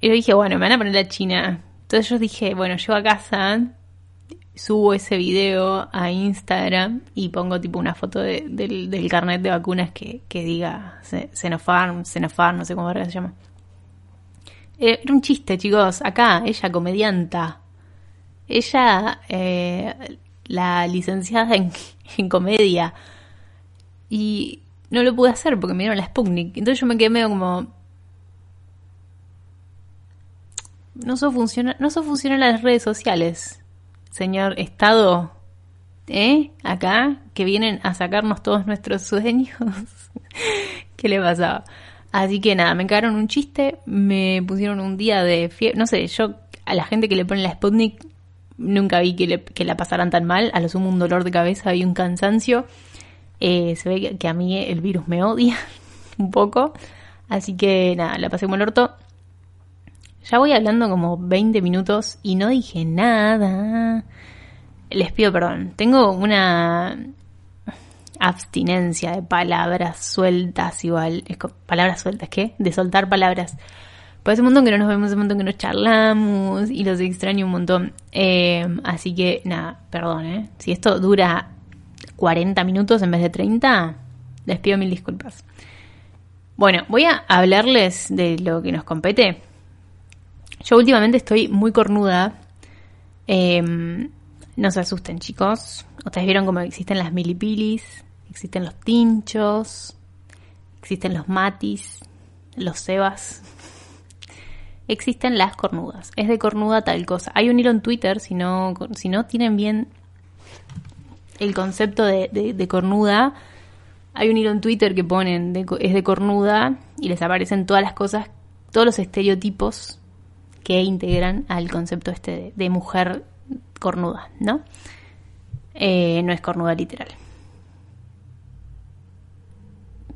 Y 0.00 0.08
yo 0.08 0.12
dije, 0.14 0.34
bueno, 0.34 0.56
me 0.56 0.66
van 0.66 0.72
a 0.72 0.78
poner 0.78 0.94
la 0.94 1.08
china. 1.08 1.62
Entonces 1.82 2.08
yo 2.08 2.18
dije, 2.18 2.54
bueno, 2.54 2.76
llego 2.76 2.94
a 2.94 3.02
casa, 3.02 3.60
subo 4.54 4.94
ese 4.94 5.16
video 5.16 5.88
a 5.92 6.10
Instagram 6.10 7.02
y 7.14 7.28
pongo 7.28 7.60
tipo 7.60 7.78
una 7.78 7.94
foto 7.94 8.20
del, 8.20 9.06
carnet 9.10 9.40
de 9.42 9.50
vacunas 9.50 9.90
que, 9.92 10.22
diga 10.28 11.00
Xenofarm, 11.02 12.04
Xenofarm, 12.04 12.58
no 12.58 12.64
sé 12.64 12.74
cómo 12.74 12.92
se 12.92 13.10
llama. 13.10 13.34
Eh, 14.78 15.00
era 15.02 15.14
un 15.14 15.22
chiste, 15.22 15.56
chicos. 15.56 16.02
Acá, 16.04 16.42
ella 16.44 16.70
comedianta. 16.70 17.60
Ella, 18.48 19.20
eh, 19.28 20.18
la 20.44 20.86
licenciada 20.86 21.54
en, 21.54 21.70
en, 22.18 22.28
comedia. 22.28 22.94
Y 24.08 24.60
no 24.90 25.02
lo 25.02 25.14
pude 25.14 25.30
hacer 25.30 25.58
porque 25.58 25.74
me 25.74 25.84
dieron 25.84 25.98
la 25.98 26.06
Sputnik. 26.06 26.56
Entonces 26.56 26.80
yo 26.80 26.86
me 26.86 26.96
quedé 26.96 27.10
medio 27.10 27.28
como... 27.28 27.66
No 30.94 31.16
so 31.16 31.30
funciona, 31.30 31.76
no 31.78 31.90
funcionan 31.90 32.40
las 32.40 32.62
redes 32.62 32.82
sociales, 32.82 33.60
señor 34.10 34.58
Estado. 34.58 35.32
¿Eh? 36.08 36.52
Acá, 36.62 37.18
que 37.34 37.44
vienen 37.44 37.80
a 37.82 37.92
sacarnos 37.92 38.42
todos 38.42 38.66
nuestros 38.66 39.02
sueños. 39.02 39.58
¿Qué 40.96 41.08
le 41.08 41.20
pasaba? 41.20 41.64
Así 42.12 42.40
que 42.40 42.54
nada, 42.54 42.74
me 42.74 42.86
cagaron 42.86 43.16
un 43.16 43.28
chiste, 43.28 43.78
me 43.84 44.42
pusieron 44.46 44.80
un 44.80 44.96
día 44.96 45.22
de 45.22 45.50
fiebre. 45.50 45.78
No 45.78 45.86
sé, 45.86 46.06
yo 46.06 46.34
a 46.64 46.74
la 46.74 46.84
gente 46.84 47.08
que 47.08 47.16
le 47.16 47.26
pone 47.26 47.42
la 47.42 47.52
Sputnik 47.52 48.06
nunca 48.58 49.00
vi 49.00 49.14
que, 49.14 49.42
que 49.42 49.64
la 49.64 49.76
pasaran 49.76 50.10
tan 50.10 50.24
mal. 50.24 50.50
A 50.54 50.60
lo 50.60 50.68
sumo 50.68 50.88
un 50.88 50.98
dolor 50.98 51.24
de 51.24 51.30
cabeza 51.30 51.74
y 51.74 51.84
un 51.84 51.94
cansancio. 51.94 52.66
Eh, 53.40 53.76
se 53.76 53.88
ve 53.88 54.16
que, 54.18 54.28
a 54.28 54.34
mí 54.34 54.56
el 54.58 54.80
virus 54.80 55.08
me 55.08 55.22
odia 55.22 55.56
un 56.18 56.30
poco. 56.30 56.72
Así 57.28 57.56
que 57.56 57.94
nada, 57.96 58.18
la 58.18 58.30
pasé 58.30 58.46
como 58.46 58.56
el 58.56 58.62
orto. 58.62 58.92
Ya 60.24 60.38
voy 60.38 60.52
hablando 60.52 60.88
como 60.88 61.16
20 61.16 61.62
minutos 61.62 62.18
y 62.22 62.34
no 62.34 62.48
dije 62.48 62.84
nada. 62.84 64.04
Les 64.90 65.12
pido 65.12 65.32
perdón. 65.32 65.72
Tengo 65.76 66.10
una 66.12 66.98
abstinencia 68.18 69.12
de 69.12 69.22
palabras 69.22 70.04
sueltas 70.04 70.84
igual. 70.84 71.24
palabras 71.66 72.00
sueltas, 72.00 72.28
¿qué? 72.28 72.54
De 72.58 72.72
soltar 72.72 73.08
palabras. 73.08 73.56
Pues 74.26 74.34
hace 74.34 74.42
un 74.42 74.46
montón 74.46 74.64
que 74.64 74.72
no 74.72 74.78
nos 74.78 74.88
vemos, 74.88 75.12
un 75.12 75.18
montón 75.20 75.38
que 75.38 75.44
nos 75.44 75.56
charlamos 75.56 76.68
y 76.68 76.82
los 76.82 76.98
extraño 76.98 77.46
un 77.46 77.52
montón. 77.52 77.92
Eh, 78.10 78.66
así 78.82 79.14
que 79.14 79.40
nada, 79.44 79.78
perdón, 79.88 80.26
¿eh? 80.26 80.50
Si 80.58 80.72
esto 80.72 80.98
dura 80.98 81.50
40 82.16 82.64
minutos 82.64 83.02
en 83.02 83.12
vez 83.12 83.22
de 83.22 83.30
30, 83.30 83.94
les 84.46 84.58
pido 84.58 84.78
mil 84.78 84.90
disculpas. 84.90 85.44
Bueno, 86.56 86.82
voy 86.88 87.04
a 87.04 87.22
hablarles 87.28 88.08
de 88.08 88.36
lo 88.40 88.62
que 88.62 88.72
nos 88.72 88.82
compete. 88.82 89.42
Yo 90.64 90.76
últimamente 90.76 91.18
estoy 91.18 91.46
muy 91.46 91.70
cornuda. 91.70 92.34
Em, 93.28 94.10
no 94.56 94.70
se 94.72 94.80
asusten, 94.80 95.20
chicos. 95.20 95.86
Ustedes 96.04 96.26
vieron 96.26 96.46
cómo 96.46 96.58
existen 96.58 96.98
las 96.98 97.12
milipilis, 97.12 98.04
existen 98.28 98.64
los 98.64 98.74
tinchos, 98.74 99.96
existen 100.80 101.14
los 101.14 101.28
matis, 101.28 102.00
los 102.56 102.80
sebas. 102.80 103.44
Existen 104.88 105.36
las 105.36 105.56
cornudas. 105.56 106.12
Es 106.16 106.28
de 106.28 106.38
cornuda 106.38 106.82
tal 106.82 107.04
cosa. 107.06 107.32
Hay 107.34 107.48
un 107.48 107.58
hilo 107.58 107.70
en 107.70 107.80
Twitter, 107.80 108.20
si 108.20 108.34
no, 108.34 108.74
si 108.94 109.08
no 109.08 109.26
tienen 109.26 109.56
bien 109.56 109.88
el 111.38 111.54
concepto 111.54 112.04
de, 112.04 112.66
cornuda. 112.68 113.34
Hay 114.14 114.30
un 114.30 114.36
hilo 114.36 114.50
en 114.50 114.60
Twitter 114.60 114.94
que 114.94 115.04
ponen 115.04 115.54
es 115.80 115.92
de 115.92 116.02
cornuda 116.02 116.78
y 116.98 117.08
les 117.08 117.20
aparecen 117.20 117.66
todas 117.66 117.82
las 117.82 117.92
cosas, 117.92 118.30
todos 118.70 118.86
los 118.86 118.98
estereotipos 118.98 119.98
que 120.62 120.80
integran 120.82 121.44
al 121.48 121.70
concepto 121.70 122.10
este 122.10 122.52
de, 122.56 122.70
mujer 122.70 123.24
cornuda, 123.78 124.30
¿no? 124.40 124.62
Eh, 125.74 126.22
no 126.22 126.32
es 126.32 126.40
cornuda 126.40 126.74
literal. 126.74 127.08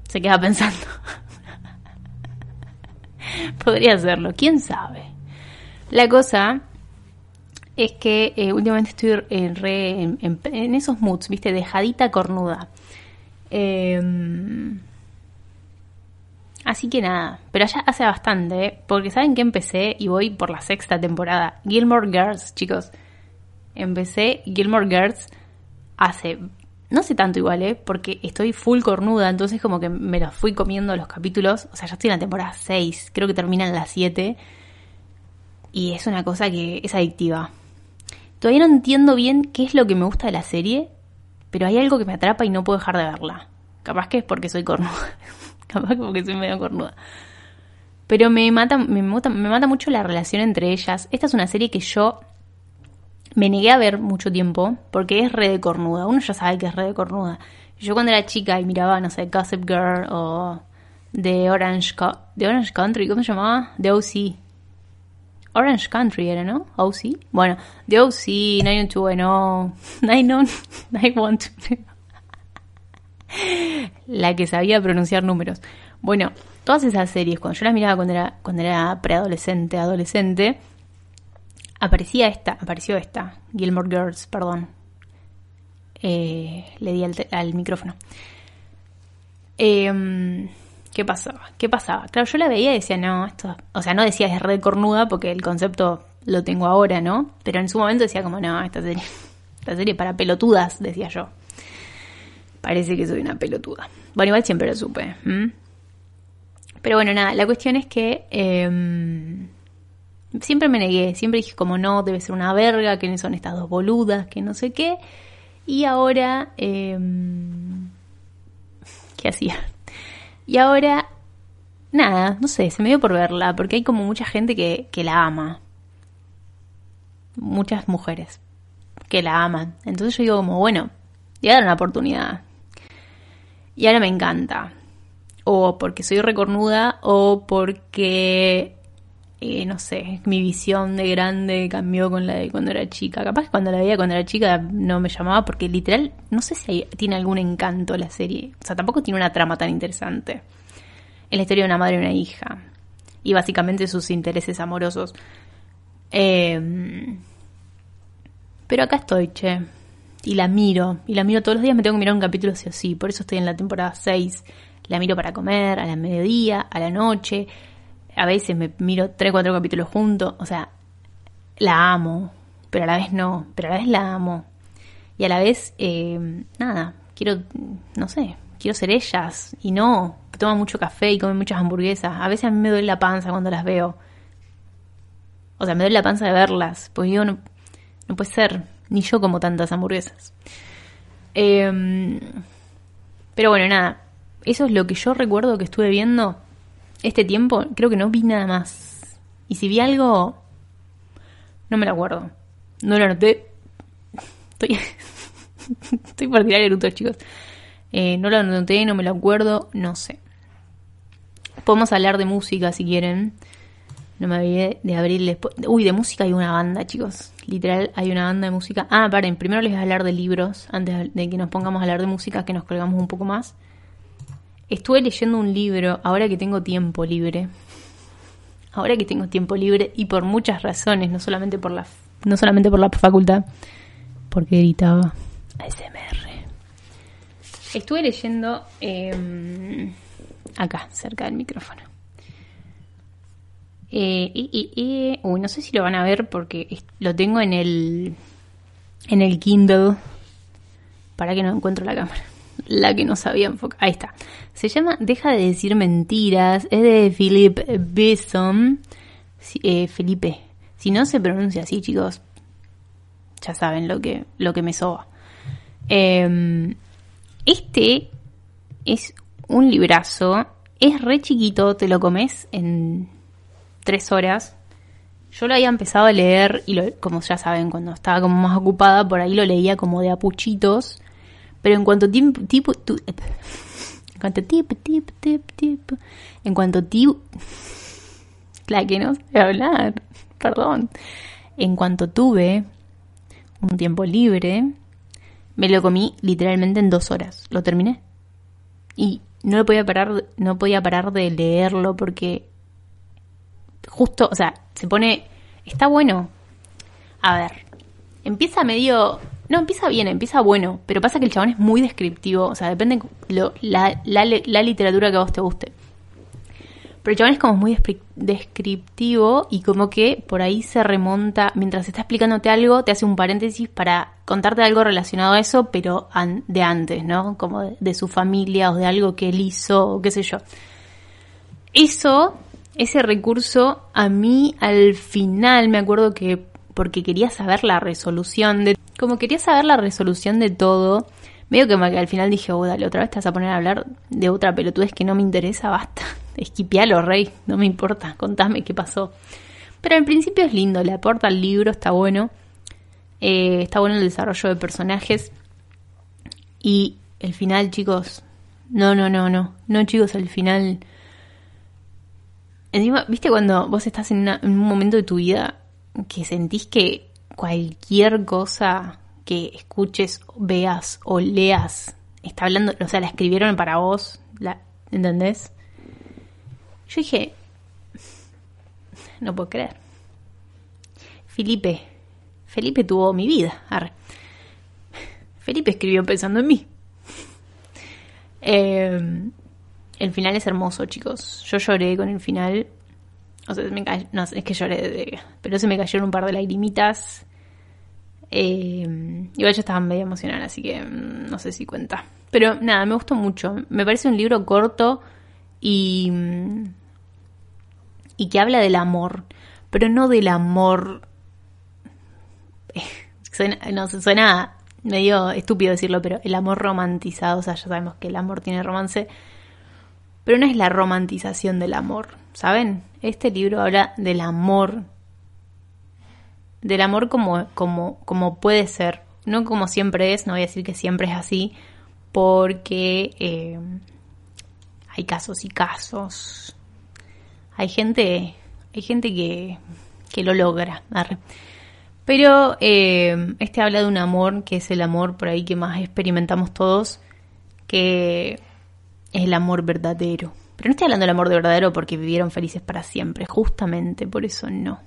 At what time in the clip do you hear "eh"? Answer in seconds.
8.37-8.53, 27.63-27.77, 86.03-86.65, 89.59-90.49, 139.43-139.65, 207.93-208.19, 238.81-239.93, 243.91-245.19, 259.63-259.89, 353.23-353.63, 388.43-389.31, 398.31-399.29, 433.19-433.59, 442.61-443.35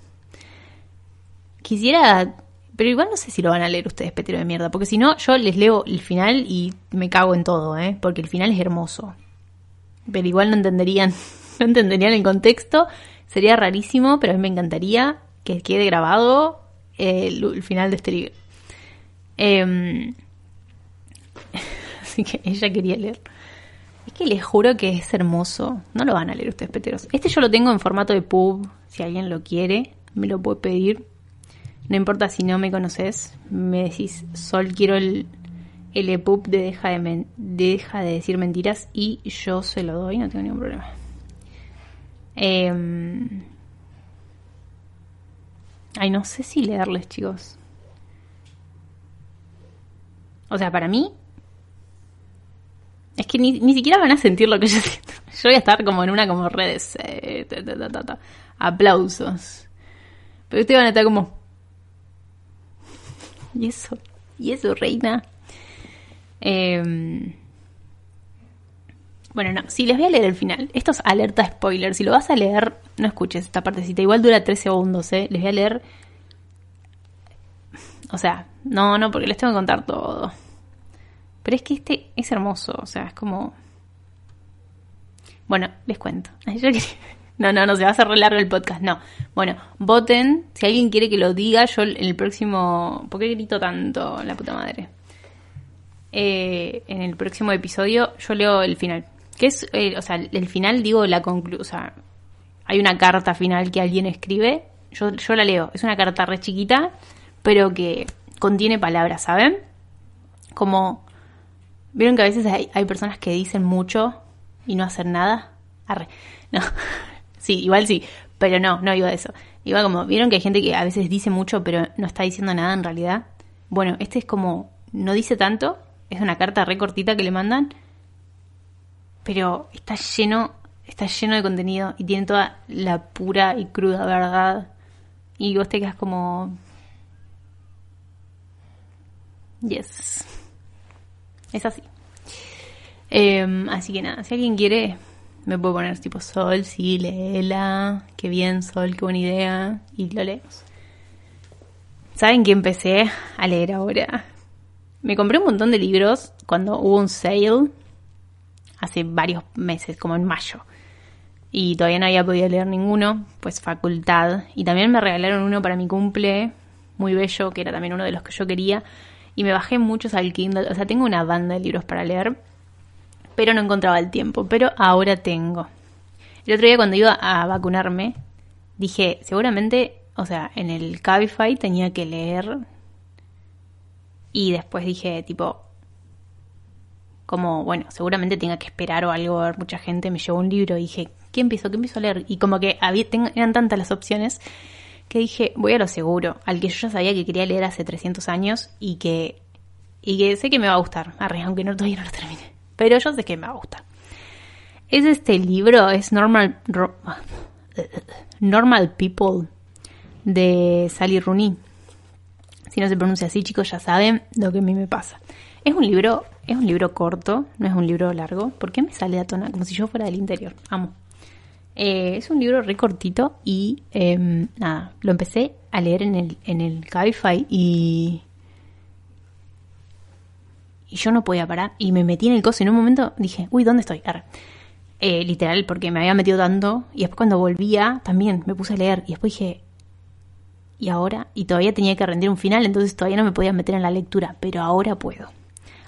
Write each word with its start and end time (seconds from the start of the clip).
Quisiera... 1.64 2.36
Pero 2.76 2.90
igual 2.90 3.08
no 3.12 3.18
sé 3.18 3.30
si 3.30 3.42
lo 3.42 3.52
van 3.52 3.62
a 3.62 3.70
leer 3.70 3.86
ustedes, 3.88 4.12
petero 4.12 4.40
de 4.40 4.46
mierda. 4.46 4.72
Porque 4.72 4.86
si 4.86 4.98
no, 4.98 5.18
yo 5.18 5.38
les 5.38 5.56
leo 5.58 5.84
el 5.86 6.00
final 6.00 6.46
y 6.48 6.74
me 6.92 7.10
cago 7.10 7.36
en 7.36 7.44
todo, 7.44 7.78
¿eh? 7.78 7.98
Porque 8.02 8.22
el 8.22 8.28
final 8.28 8.52
es 8.52 8.60
hermoso. 8.60 9.16
Pero 10.12 10.28
igual 10.28 10.50
no 10.50 10.56
entenderían, 10.56 11.14
no 11.60 11.66
entenderían 11.66 12.14
el 12.14 12.24
contexto. 12.24 12.88
Sería 13.28 13.56
rarísimo, 13.56 14.20
pero 14.20 14.34
a 14.34 14.36
mí 14.36 14.42
me 14.42 14.48
encantaría 14.48 15.18
que 15.44 15.62
quede 15.62 15.86
grabado 15.86 16.62
eh, 16.98 17.28
el, 17.28 17.64
final 17.64 17.90
de 17.90 17.96
este 17.96 18.12
libro. 18.12 18.34
Em, 19.38 20.14
así 22.02 22.24
que 22.24 22.42
ella 22.44 22.72
quería 22.72 22.96
leer. 22.96 23.22
Es 24.06 24.14
que 24.14 24.26
les 24.26 24.44
juro 24.44 24.76
que 24.78 24.90
es 24.90 25.14
hermoso. 25.14 25.82
No 25.94 26.06
lo 26.06 26.14
van 26.14 26.30
a 26.30 26.36
leer 26.36 26.50
ustedes, 26.50 26.72
peteros. 26.72 27.08
Este 27.12 27.30
yo 27.30 27.42
lo 27.42 27.50
tengo 27.50 27.72
en 27.72 27.80
formato 27.80 28.14
de 28.14 28.22
pub. 28.22 28.68
Si 28.88 29.02
alguien 29.02 29.30
lo 29.30 29.44
quiere, 29.44 29.94
me 30.14 30.28
lo 30.28 30.42
puede 30.42 30.60
pedir. 30.60 31.06
No 31.90 31.96
importa 31.98 32.30
si 32.30 32.44
no 32.44 32.58
me 32.60 32.72
conoces. 32.72 33.38
Me 33.50 33.84
decís, 33.84 34.26
Sol, 34.34 34.74
quiero 34.74 34.96
el, 34.96 35.26
el 35.94 36.10
EPUB 36.10 36.48
de 36.48 36.58
deja 36.60 36.90
de, 36.90 37.00
men- 37.00 37.28
deja 37.38 38.02
de 38.02 38.14
decir 38.14 38.38
mentiras. 38.38 38.90
Y 38.94 39.20
yo 39.30 39.64
se 39.64 39.84
lo 39.84 39.94
doy, 40.00 40.18
no 40.18 40.30
tengo 40.30 40.44
ningún 40.44 40.60
problema. 40.60 40.86
Em, 42.36 43.44
Ay, 45.98 46.10
no 46.10 46.24
sé 46.26 46.44
si 46.44 46.64
leerles, 46.64 47.08
chicos. 47.10 47.58
O 50.50 50.58
sea, 50.58 50.72
para 50.72 50.88
mí. 50.88 51.12
Es 53.16 53.28
que 53.28 53.38
ni, 53.38 53.60
ni 53.60 53.74
siquiera 53.74 54.00
van 54.00 54.12
a 54.12 54.18
sentir 54.18 54.50
lo 54.50 54.60
que 54.60 54.68
yo 54.68 54.80
siento. 54.80 55.14
Yo 55.34 55.50
voy 55.50 55.56
a 55.56 55.58
estar 55.60 55.84
como 55.84 56.04
en 56.04 56.10
una 56.12 56.28
como 56.28 56.48
redes. 56.50 56.96
eh. 57.04 57.46
Aplausos. 58.60 59.68
Pero 60.50 60.62
ustedes 60.62 60.80
van 60.80 60.86
a 60.88 60.90
estar 60.90 61.04
como. 61.04 61.34
¿Y 63.60 63.68
eso? 63.68 63.98
¿Y 64.40 64.52
eso, 64.52 64.74
reina? 64.76 65.24
Em, 66.42 67.34
bueno, 69.34 69.52
no, 69.54 69.70
si 69.70 69.86
les 69.86 69.98
voy 69.98 70.08
a 70.08 70.10
leer 70.10 70.26
el 70.26 70.36
final. 70.36 70.70
Esto 70.74 70.92
es 70.92 71.02
alerta 71.04 71.46
spoiler. 71.46 71.96
Si 71.96 72.04
lo 72.04 72.12
vas 72.12 72.30
a 72.30 72.36
leer, 72.36 72.76
no 72.98 73.08
escuches 73.08 73.46
esta 73.46 73.62
partecita. 73.62 74.02
Igual 74.02 74.22
dura 74.22 74.44
3 74.44 74.60
segundos, 74.60 75.12
¿eh? 75.14 75.28
Les 75.30 75.42
voy 75.42 75.50
a 75.50 75.54
leer. 75.54 75.82
O 78.12 78.18
sea, 78.18 78.48
no, 78.64 78.98
no, 78.98 79.10
porque 79.10 79.28
les 79.28 79.38
tengo 79.38 79.54
que 79.54 79.58
contar 79.58 79.86
todo. 79.86 80.32
Pero 81.42 81.56
es 81.56 81.62
que 81.64 81.74
este 81.74 82.12
es 82.16 82.32
hermoso, 82.32 82.74
o 82.78 82.86
sea, 82.86 83.08
es 83.08 83.14
como. 83.14 83.54
Bueno, 85.48 85.70
les 85.86 85.98
cuento. 85.98 86.30
No, 87.44 87.52
no, 87.52 87.66
no, 87.66 87.76
se 87.76 87.84
va 87.84 87.90
a 87.90 87.92
hacer 87.92 88.08
re 88.08 88.16
largo 88.16 88.40
el 88.40 88.48
podcast, 88.48 88.82
no. 88.82 89.00
Bueno, 89.36 89.58
voten. 89.78 90.46
Si 90.54 90.66
alguien 90.66 90.90
quiere 90.90 91.10
que 91.10 91.18
lo 91.18 91.34
diga, 91.34 91.66
yo 91.66 91.82
en 91.82 92.02
el 92.02 92.16
próximo. 92.16 93.06
¿Por 93.10 93.20
qué 93.20 93.28
grito 93.28 93.60
tanto, 93.60 94.24
la 94.24 94.34
puta 94.36 94.54
madre? 94.54 94.88
Eh, 96.14 96.84
en 96.88 97.02
el 97.02 97.18
próximo 97.18 97.52
episodio 97.52 98.16
yo 98.18 98.34
leo 98.34 98.62
el 98.62 98.78
final. 98.78 99.04
Que 99.38 99.48
es, 99.48 99.68
eh, 99.74 99.98
o 99.98 100.02
sea, 100.02 100.16
el 100.16 100.48
final, 100.48 100.84
digo, 100.84 101.06
la 101.06 101.22
conclusión. 101.22 101.60
O 101.60 101.66
sea, 101.66 101.94
hay 102.64 102.80
una 102.80 102.98
carta 102.98 103.34
final 103.34 103.72
que 103.72 103.82
alguien 103.82 104.06
escribe. 104.06 104.64
Yo, 104.94 105.12
yo 105.12 105.36
la 105.36 105.44
leo. 105.44 105.70
Es 105.74 105.84
una 105.84 105.98
carta 105.98 106.26
re 106.26 106.40
chiquita, 106.40 106.92
pero 107.42 107.74
que 107.74 108.06
contiene 108.40 108.80
palabras, 108.80 109.24
¿saben? 109.24 109.58
Como. 110.54 111.06
¿Vieron 111.92 112.16
que 112.16 112.22
a 112.22 112.26
veces 112.26 112.46
hay, 112.46 112.70
hay 112.74 112.86
personas 112.86 113.18
que 113.18 113.32
dicen 113.32 113.66
mucho 113.66 114.22
y 114.66 114.76
no 114.76 114.86
hacen 114.86 115.12
nada? 115.12 115.52
Arre. 115.88 116.08
No. 116.54 116.62
Sí, 117.44 117.60
igual 117.60 117.86
sí. 117.88 118.04
Pero 118.38 118.58
no, 118.58 118.82
no 118.82 118.96
iba 118.96 119.10
a 119.10 119.14
eso. 119.14 119.34
Iba 119.66 119.84
como. 119.84 120.06
¿Vieron 120.06 120.30
que 120.30 120.38
hay 120.38 120.42
gente 120.42 120.62
que 120.62 120.74
a 120.76 120.84
veces 120.86 121.10
dice 121.10 121.30
mucho, 121.30 121.62
pero 121.62 121.90
no 121.98 122.08
está 122.08 122.24
diciendo 122.24 122.54
nada 122.54 122.74
en 122.74 122.86
realidad? 122.86 123.26
Bueno, 123.70 123.98
este 124.00 124.20
es 124.20 124.26
como. 124.26 124.72
No 124.94 125.12
dice 125.12 125.36
tanto. 125.36 125.78
Es 126.10 126.22
una 126.22 126.38
carta 126.38 126.64
re 126.64 126.78
cortita 126.78 127.18
que 127.18 127.24
le 127.24 127.32
mandan. 127.32 127.74
Pero 129.26 129.70
está 129.74 129.96
lleno. 129.96 130.54
Está 130.88 131.06
lleno 131.08 131.36
de 131.36 131.44
contenido. 131.44 131.96
Y 131.98 132.06
tiene 132.06 132.26
toda 132.26 132.60
la 132.70 133.10
pura 133.10 133.60
y 133.60 133.66
cruda 133.66 134.06
verdad. 134.06 134.70
Y 135.38 135.58
vos 135.58 135.68
te 135.68 135.82
quedas 135.82 135.96
como. 135.96 136.58
Yes. 139.60 140.26
Es 141.52 141.66
así. 141.66 141.84
Eh, 143.10 143.66
así 143.70 143.92
que 143.92 144.02
nada, 144.02 144.24
si 144.24 144.34
alguien 144.34 144.56
quiere, 144.56 144.98
me 145.46 145.58
puedo 145.58 145.76
poner 145.76 146.00
tipo 146.00 146.20
Sol, 146.20 146.64
sí, 146.66 147.00
léela. 147.00 148.06
Qué 148.16 148.30
bien, 148.30 148.64
Sol, 148.64 148.96
qué 148.96 149.06
buena 149.06 149.20
idea. 149.20 149.82
Y 149.96 150.10
lo 150.10 150.24
leemos. 150.24 150.64
¿Saben 152.16 152.44
que 152.44 152.52
empecé 152.52 153.10
a 153.38 153.48
leer 153.48 153.74
ahora? 153.74 154.26
Me 155.02 155.16
compré 155.16 155.40
un 155.40 155.46
montón 155.46 155.72
de 155.72 155.80
libros 155.80 156.32
cuando 156.46 156.80
hubo 156.80 156.98
un 156.98 157.10
sale 157.10 157.70
hace 158.80 159.04
varios 159.04 159.44
meses, 159.56 159.98
como 159.98 160.16
en 160.16 160.24
mayo. 160.24 160.60
Y 161.52 161.76
todavía 161.76 162.00
no 162.00 162.06
había 162.06 162.26
podido 162.26 162.48
leer 162.48 162.68
ninguno, 162.68 163.26
pues 163.40 163.62
facultad. 163.62 164.44
Y 164.56 164.64
también 164.64 164.92
me 164.92 165.02
regalaron 165.02 165.44
uno 165.44 165.62
para 165.62 165.76
mi 165.76 165.88
cumple, 165.88 166.52
muy 166.98 167.14
bello, 167.14 167.52
que 167.52 167.62
era 167.62 167.72
también 167.72 167.94
uno 167.94 168.04
de 168.04 168.12
los 168.12 168.24
que 168.24 168.32
yo 168.32 168.48
quería. 168.48 168.84
Y 169.36 169.44
me 169.44 169.52
bajé 169.52 169.78
muchos 169.78 170.14
al 170.14 170.32
Kindle. 170.34 170.70
O 170.70 170.76
sea, 170.76 170.86
tengo 170.86 171.06
una 171.06 171.24
banda 171.24 171.56
de 171.56 171.62
libros 171.62 171.84
para 171.84 172.04
leer, 172.04 172.38
pero 173.36 173.54
no 173.54 173.62
encontraba 173.62 174.00
el 174.00 174.12
tiempo. 174.12 174.46
Pero 174.48 174.72
ahora 174.78 175.18
tengo. 175.18 175.68
El 176.46 176.56
otro 176.56 176.68
día 176.68 176.78
cuando 176.78 176.96
iba 176.96 177.14
a 177.14 177.46
vacunarme, 177.48 178.16
dije, 178.78 179.20
seguramente, 179.24 179.96
o 180.16 180.26
sea, 180.26 180.52
en 180.56 180.70
el 180.70 181.02
Cabify 181.02 181.56
tenía 181.56 181.92
que 181.94 182.06
leer. 182.06 182.60
Y 184.32 184.52
después 184.52 184.86
dije, 184.86 185.24
tipo, 185.24 185.62
como, 187.26 187.64
bueno, 187.64 187.86
seguramente 187.90 188.38
tenga 188.38 188.58
que 188.58 188.68
esperar 188.68 189.06
o 189.06 189.12
algo, 189.12 189.40
ver 189.40 189.58
mucha 189.58 189.78
gente, 189.78 190.12
me 190.12 190.20
llevó 190.20 190.40
un 190.40 190.50
libro 190.50 190.78
y 190.78 190.82
dije, 190.82 191.10
¿qué 191.32 191.42
empiezo? 191.42 191.70
¿Qué 191.70 191.76
empiezo 191.76 192.00
a 192.00 192.02
leer? 192.02 192.26
Y 192.28 192.38
como 192.38 192.60
que 192.60 192.78
había, 192.82 193.06
eran 193.36 193.54
tantas 193.54 193.80
las 193.80 193.92
opciones 193.92 194.42
que 195.08 195.20
dije, 195.20 195.54
voy 195.56 195.74
a 195.74 195.78
lo 195.78 195.88
seguro, 195.88 196.38
al 196.46 196.60
que 196.60 196.70
yo 196.70 196.76
ya 196.76 196.90
sabía 196.90 197.14
que 197.14 197.26
quería 197.26 197.46
leer 197.46 197.64
hace 197.64 197.84
300 197.84 198.30
años 198.30 198.70
y 198.80 198.96
que, 198.96 199.42
y 200.02 200.18
que 200.18 200.36
sé 200.36 200.50
que 200.50 200.60
me 200.60 200.68
va 200.68 200.74
a 200.74 200.78
gustar, 200.78 201.14
aunque 201.20 201.64
no, 201.64 201.76
todavía 201.76 201.98
no 201.98 202.06
lo 202.06 202.12
termine, 202.12 202.53
pero 202.76 202.98
yo 202.98 203.14
sé 203.14 203.24
que 203.24 203.38
me 203.38 203.48
va 203.48 203.54
a 203.54 203.58
gustar. 203.58 203.84
Es 204.90 205.06
este 205.06 205.40
libro, 205.40 205.90
es 205.90 206.12
Normal, 206.12 206.60
Normal 208.40 208.92
People 208.92 209.48
de 210.24 210.88
Sally 210.94 211.20
Rooney. 211.20 211.56
Si 212.70 212.82
no 212.82 212.88
se 212.88 212.98
pronuncia 212.98 213.28
así, 213.28 213.44
chicos, 213.44 213.72
ya 213.72 213.80
saben 213.80 214.24
lo 214.36 214.52
que 214.52 214.60
a 214.60 214.62
mí 214.62 214.74
me 214.74 214.88
pasa. 214.88 215.20
Es 215.64 215.74
un 215.74 215.86
libro, 215.86 216.26
es 216.46 216.58
un 216.58 216.66
libro 216.66 216.94
corto, 216.94 217.46
no 217.58 217.68
es 217.68 217.74
un 217.74 217.88
libro 217.88 218.12
largo. 218.14 218.50
¿Por 218.50 218.72
qué 218.72 218.82
me 218.82 218.94
sale 218.94 219.20
a 219.20 219.26
tona? 219.26 219.52
Como 219.52 219.66
si 219.66 219.74
yo 219.76 219.88
fuera 219.88 220.06
del 220.06 220.16
interior. 220.16 220.54
Amo. 220.70 220.94
Eh, 221.76 222.18
es 222.18 222.30
un 222.30 222.40
libro 222.40 222.62
re 222.62 222.76
cortito 222.76 223.38
y 223.44 223.82
eh, 223.92 224.48
nada, 224.58 224.94
lo 225.02 225.12
empecé 225.12 225.56
a 225.72 225.82
leer 225.82 226.04
en 226.04 226.16
el, 226.16 226.38
en 226.46 226.62
el 226.62 226.86
y. 227.50 228.22
Y 230.94 230.98
yo 230.98 231.12
no 231.12 231.24
podía 231.24 231.48
parar. 231.48 231.74
Y 231.80 231.92
me 231.92 232.04
metí 232.04 232.28
en 232.28 232.34
el 232.34 232.44
coso 232.44 232.62
y 232.62 232.66
en 232.66 232.70
un 232.70 232.76
momento 232.76 233.14
dije, 233.18 233.48
uy, 233.50 233.64
¿dónde 233.64 233.82
estoy? 233.82 234.04
Eh, 235.00 235.24
literal, 235.24 235.66
porque 235.66 235.90
me 235.90 236.02
había 236.02 236.14
metido 236.14 236.38
tanto. 236.38 236.84
Y 236.94 237.00
después 237.00 237.18
cuando 237.18 237.40
volvía, 237.40 238.02
también 238.04 238.44
me 238.46 238.54
puse 238.54 238.76
a 238.76 238.78
leer. 238.78 239.04
Y 239.08 239.14
después 239.14 239.34
dije, 239.34 239.62
y 240.78 240.90
ahora, 240.90 241.30
y 241.34 241.46
todavía 241.46 241.74
tenía 241.74 241.96
que 241.96 242.06
rendir 242.06 242.30
un 242.30 242.38
final, 242.38 242.64
entonces 242.64 242.96
todavía 242.96 243.18
no 243.18 243.24
me 243.24 243.32
podía 243.32 243.52
meter 243.54 243.74
en 243.74 243.82
la 243.82 243.90
lectura, 243.90 244.36
pero 244.40 244.62
ahora 244.62 244.94
puedo. 244.94 245.30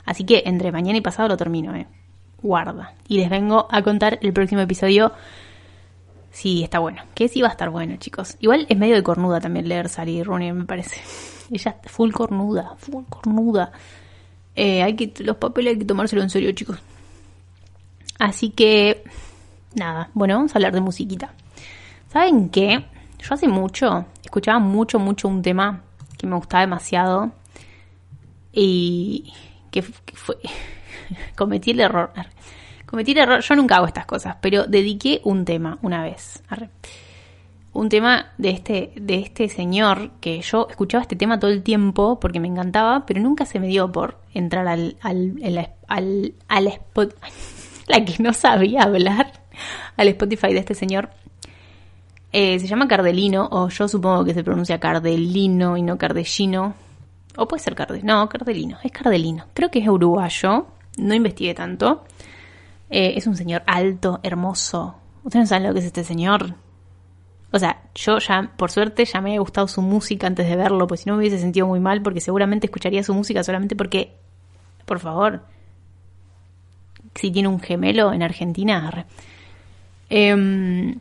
Así 0.06 0.24
que 0.24 0.41
entre 0.47 0.72
mañana 0.72 0.97
y 0.97 1.01
pasado 1.01 1.30
lo 1.30 1.38
termino, 1.38 1.76
eh. 1.76 1.86
Guarda. 2.41 2.95
Y 3.08 3.20
les 3.20 3.30
vengo 3.30 3.68
a 3.70 3.84
contar 3.84 4.18
el 4.24 4.34
próximo 4.34 4.62
episodio 4.62 5.12
si 6.32 6.64
está 6.64 6.80
bueno. 6.80 7.03
Que 7.14 7.28
sí 7.28 7.43
va 7.43 7.49
a 7.49 7.51
estar 7.51 7.70
bueno, 7.70 7.95
chicos. 7.97 8.38
Igual 8.39 8.66
es 8.70 8.78
medio 8.78 8.95
de 8.95 9.03
cornuda 9.03 9.39
también 9.39 9.70
leer 9.70 9.88
Sally 9.88 10.24
Rooney, 10.24 10.51
me 10.51 10.66
parece. 10.66 10.99
Ella 11.51 11.76
full 11.84 12.10
cornuda, 12.12 12.74
full 12.80 13.03
cornuda. 13.08 13.72
Eh, 14.56 14.84
hay 14.84 14.95
que, 14.95 15.12
los 15.24 15.38
papeles 15.38 15.74
hay 15.74 15.80
que 15.80 15.86
tomárselo 15.86 16.22
en 16.22 16.30
serio, 16.30 16.51
chicos. 16.53 16.80
Así 18.20 18.49
que, 18.49 19.03
nada, 19.76 20.10
bueno, 20.14 20.36
vamos 20.36 20.56
a 20.56 20.58
hablar 20.58 20.74
de 20.74 20.82
musiquita. 20.82 21.34
¿Saben 22.12 22.49
qué? 22.49 22.86
Yo 23.20 23.34
hace 23.34 23.47
mucho, 23.47 24.06
escuchaba 24.24 24.60
mucho, 24.60 24.99
mucho 24.99 25.28
un 25.28 25.41
tema 25.41 25.82
que 26.18 26.28
me 26.28 26.36
gustaba 26.36 26.62
demasiado 26.62 27.32
y 28.53 29.34
que, 29.72 29.82
fue, 29.82 30.38
cometí 31.36 31.72
el 31.72 31.82
error. 31.82 32.12
Cometí 32.86 33.12
el 33.12 33.18
error, 33.18 33.41
yo 33.41 33.56
nunca 33.56 33.78
hago 33.78 33.88
estas 33.88 34.06
cosas, 34.06 34.38
pero 34.39 34.66
dediqué 34.66 35.20
un 35.26 35.43
tema 35.43 35.78
una 35.82 36.03
vez. 36.03 36.41
Un 37.76 37.89
tema 37.89 38.28
de 38.38 38.51
este, 38.51 38.93
de 38.95 39.15
este 39.15 39.49
señor 39.49 40.11
que 40.21 40.39
yo 40.39 40.65
escuchaba 40.69 41.01
este 41.01 41.17
tema 41.17 41.41
todo 41.41 41.51
el 41.51 41.61
tiempo 41.61 42.21
porque 42.21 42.39
me 42.39 42.47
encantaba, 42.47 43.05
pero 43.05 43.19
nunca 43.19 43.45
se 43.45 43.59
me 43.59 43.67
dio 43.67 43.91
por 43.91 44.17
entrar 44.34 44.65
al, 44.65 44.95
al, 45.01 45.36
al, 45.89 46.34
al, 46.47 46.82
la 47.88 48.05
que 48.05 48.23
no 48.23 48.32
sabía 48.32 48.84
hablar, 48.84 49.30
al 49.97 50.07
Spotify 50.07 50.53
de 50.53 50.59
este 50.59 50.73
señor 50.73 51.09
Eh, 52.32 52.59
se 52.59 52.67
llama 52.67 52.88
Cardelino, 52.88 53.49
o 53.51 53.67
yo 53.67 53.89
supongo 53.89 54.23
que 54.23 54.34
se 54.34 54.43
pronuncia 54.43 54.80
Cardelino 54.80 55.76
y 55.76 55.82
no 55.82 55.97
Cardellino. 55.97 56.76
O 57.36 57.45
puede 57.45 57.61
ser 57.61 57.76
Cardelino. 57.76 58.21
No, 58.21 58.30
Cardelino, 58.30 58.78
es 58.84 58.91
Cardelino. 58.93 59.47
Creo 59.53 59.69
que 59.69 59.80
es 59.80 59.88
uruguayo, 59.89 60.67
no 60.97 61.13
investigué 61.13 61.53
tanto. 61.53 62.05
Eh, 62.89 63.15
es 63.17 63.28
un 63.28 63.36
señor 63.36 63.63
alto, 63.65 64.21
hermoso. 64.23 64.95
Ustedes 65.26 65.43
no 65.43 65.47
saben 65.47 65.67
lo 65.67 65.73
que 65.73 65.80
es 65.80 65.86
este 65.86 66.05
señor. 66.05 66.55
O 67.56 67.60
sea, 67.60 67.82
yo 67.95 68.20
ya, 68.20 68.51
por 68.58 68.70
suerte, 68.70 69.06
ya 69.06 69.22
me 69.22 69.30
había 69.30 69.39
gustado 69.39 69.70
su 69.70 69.82
música 69.82 70.28
antes 70.28 70.45
de 70.45 70.58
verlo, 70.58 70.88
pues 70.88 70.99
si 70.99 71.10
no 71.10 71.16
me 71.16 71.20
hubiese 71.20 71.39
sentido 71.39 71.66
muy 71.68 71.80
mal, 71.80 72.01
porque 72.01 72.20
seguramente 72.20 72.68
escucharía 72.68 73.01
su 73.01 73.14
música 73.14 73.45
solamente 73.45 73.78
porque, 73.78 74.12
por 74.86 74.99
favor, 74.99 75.41
si 77.14 77.32
tiene 77.32 77.47
un 77.47 77.62
gemelo 77.62 78.12
en 78.12 78.24
Argentina. 78.24 79.06
Em, 80.10 80.99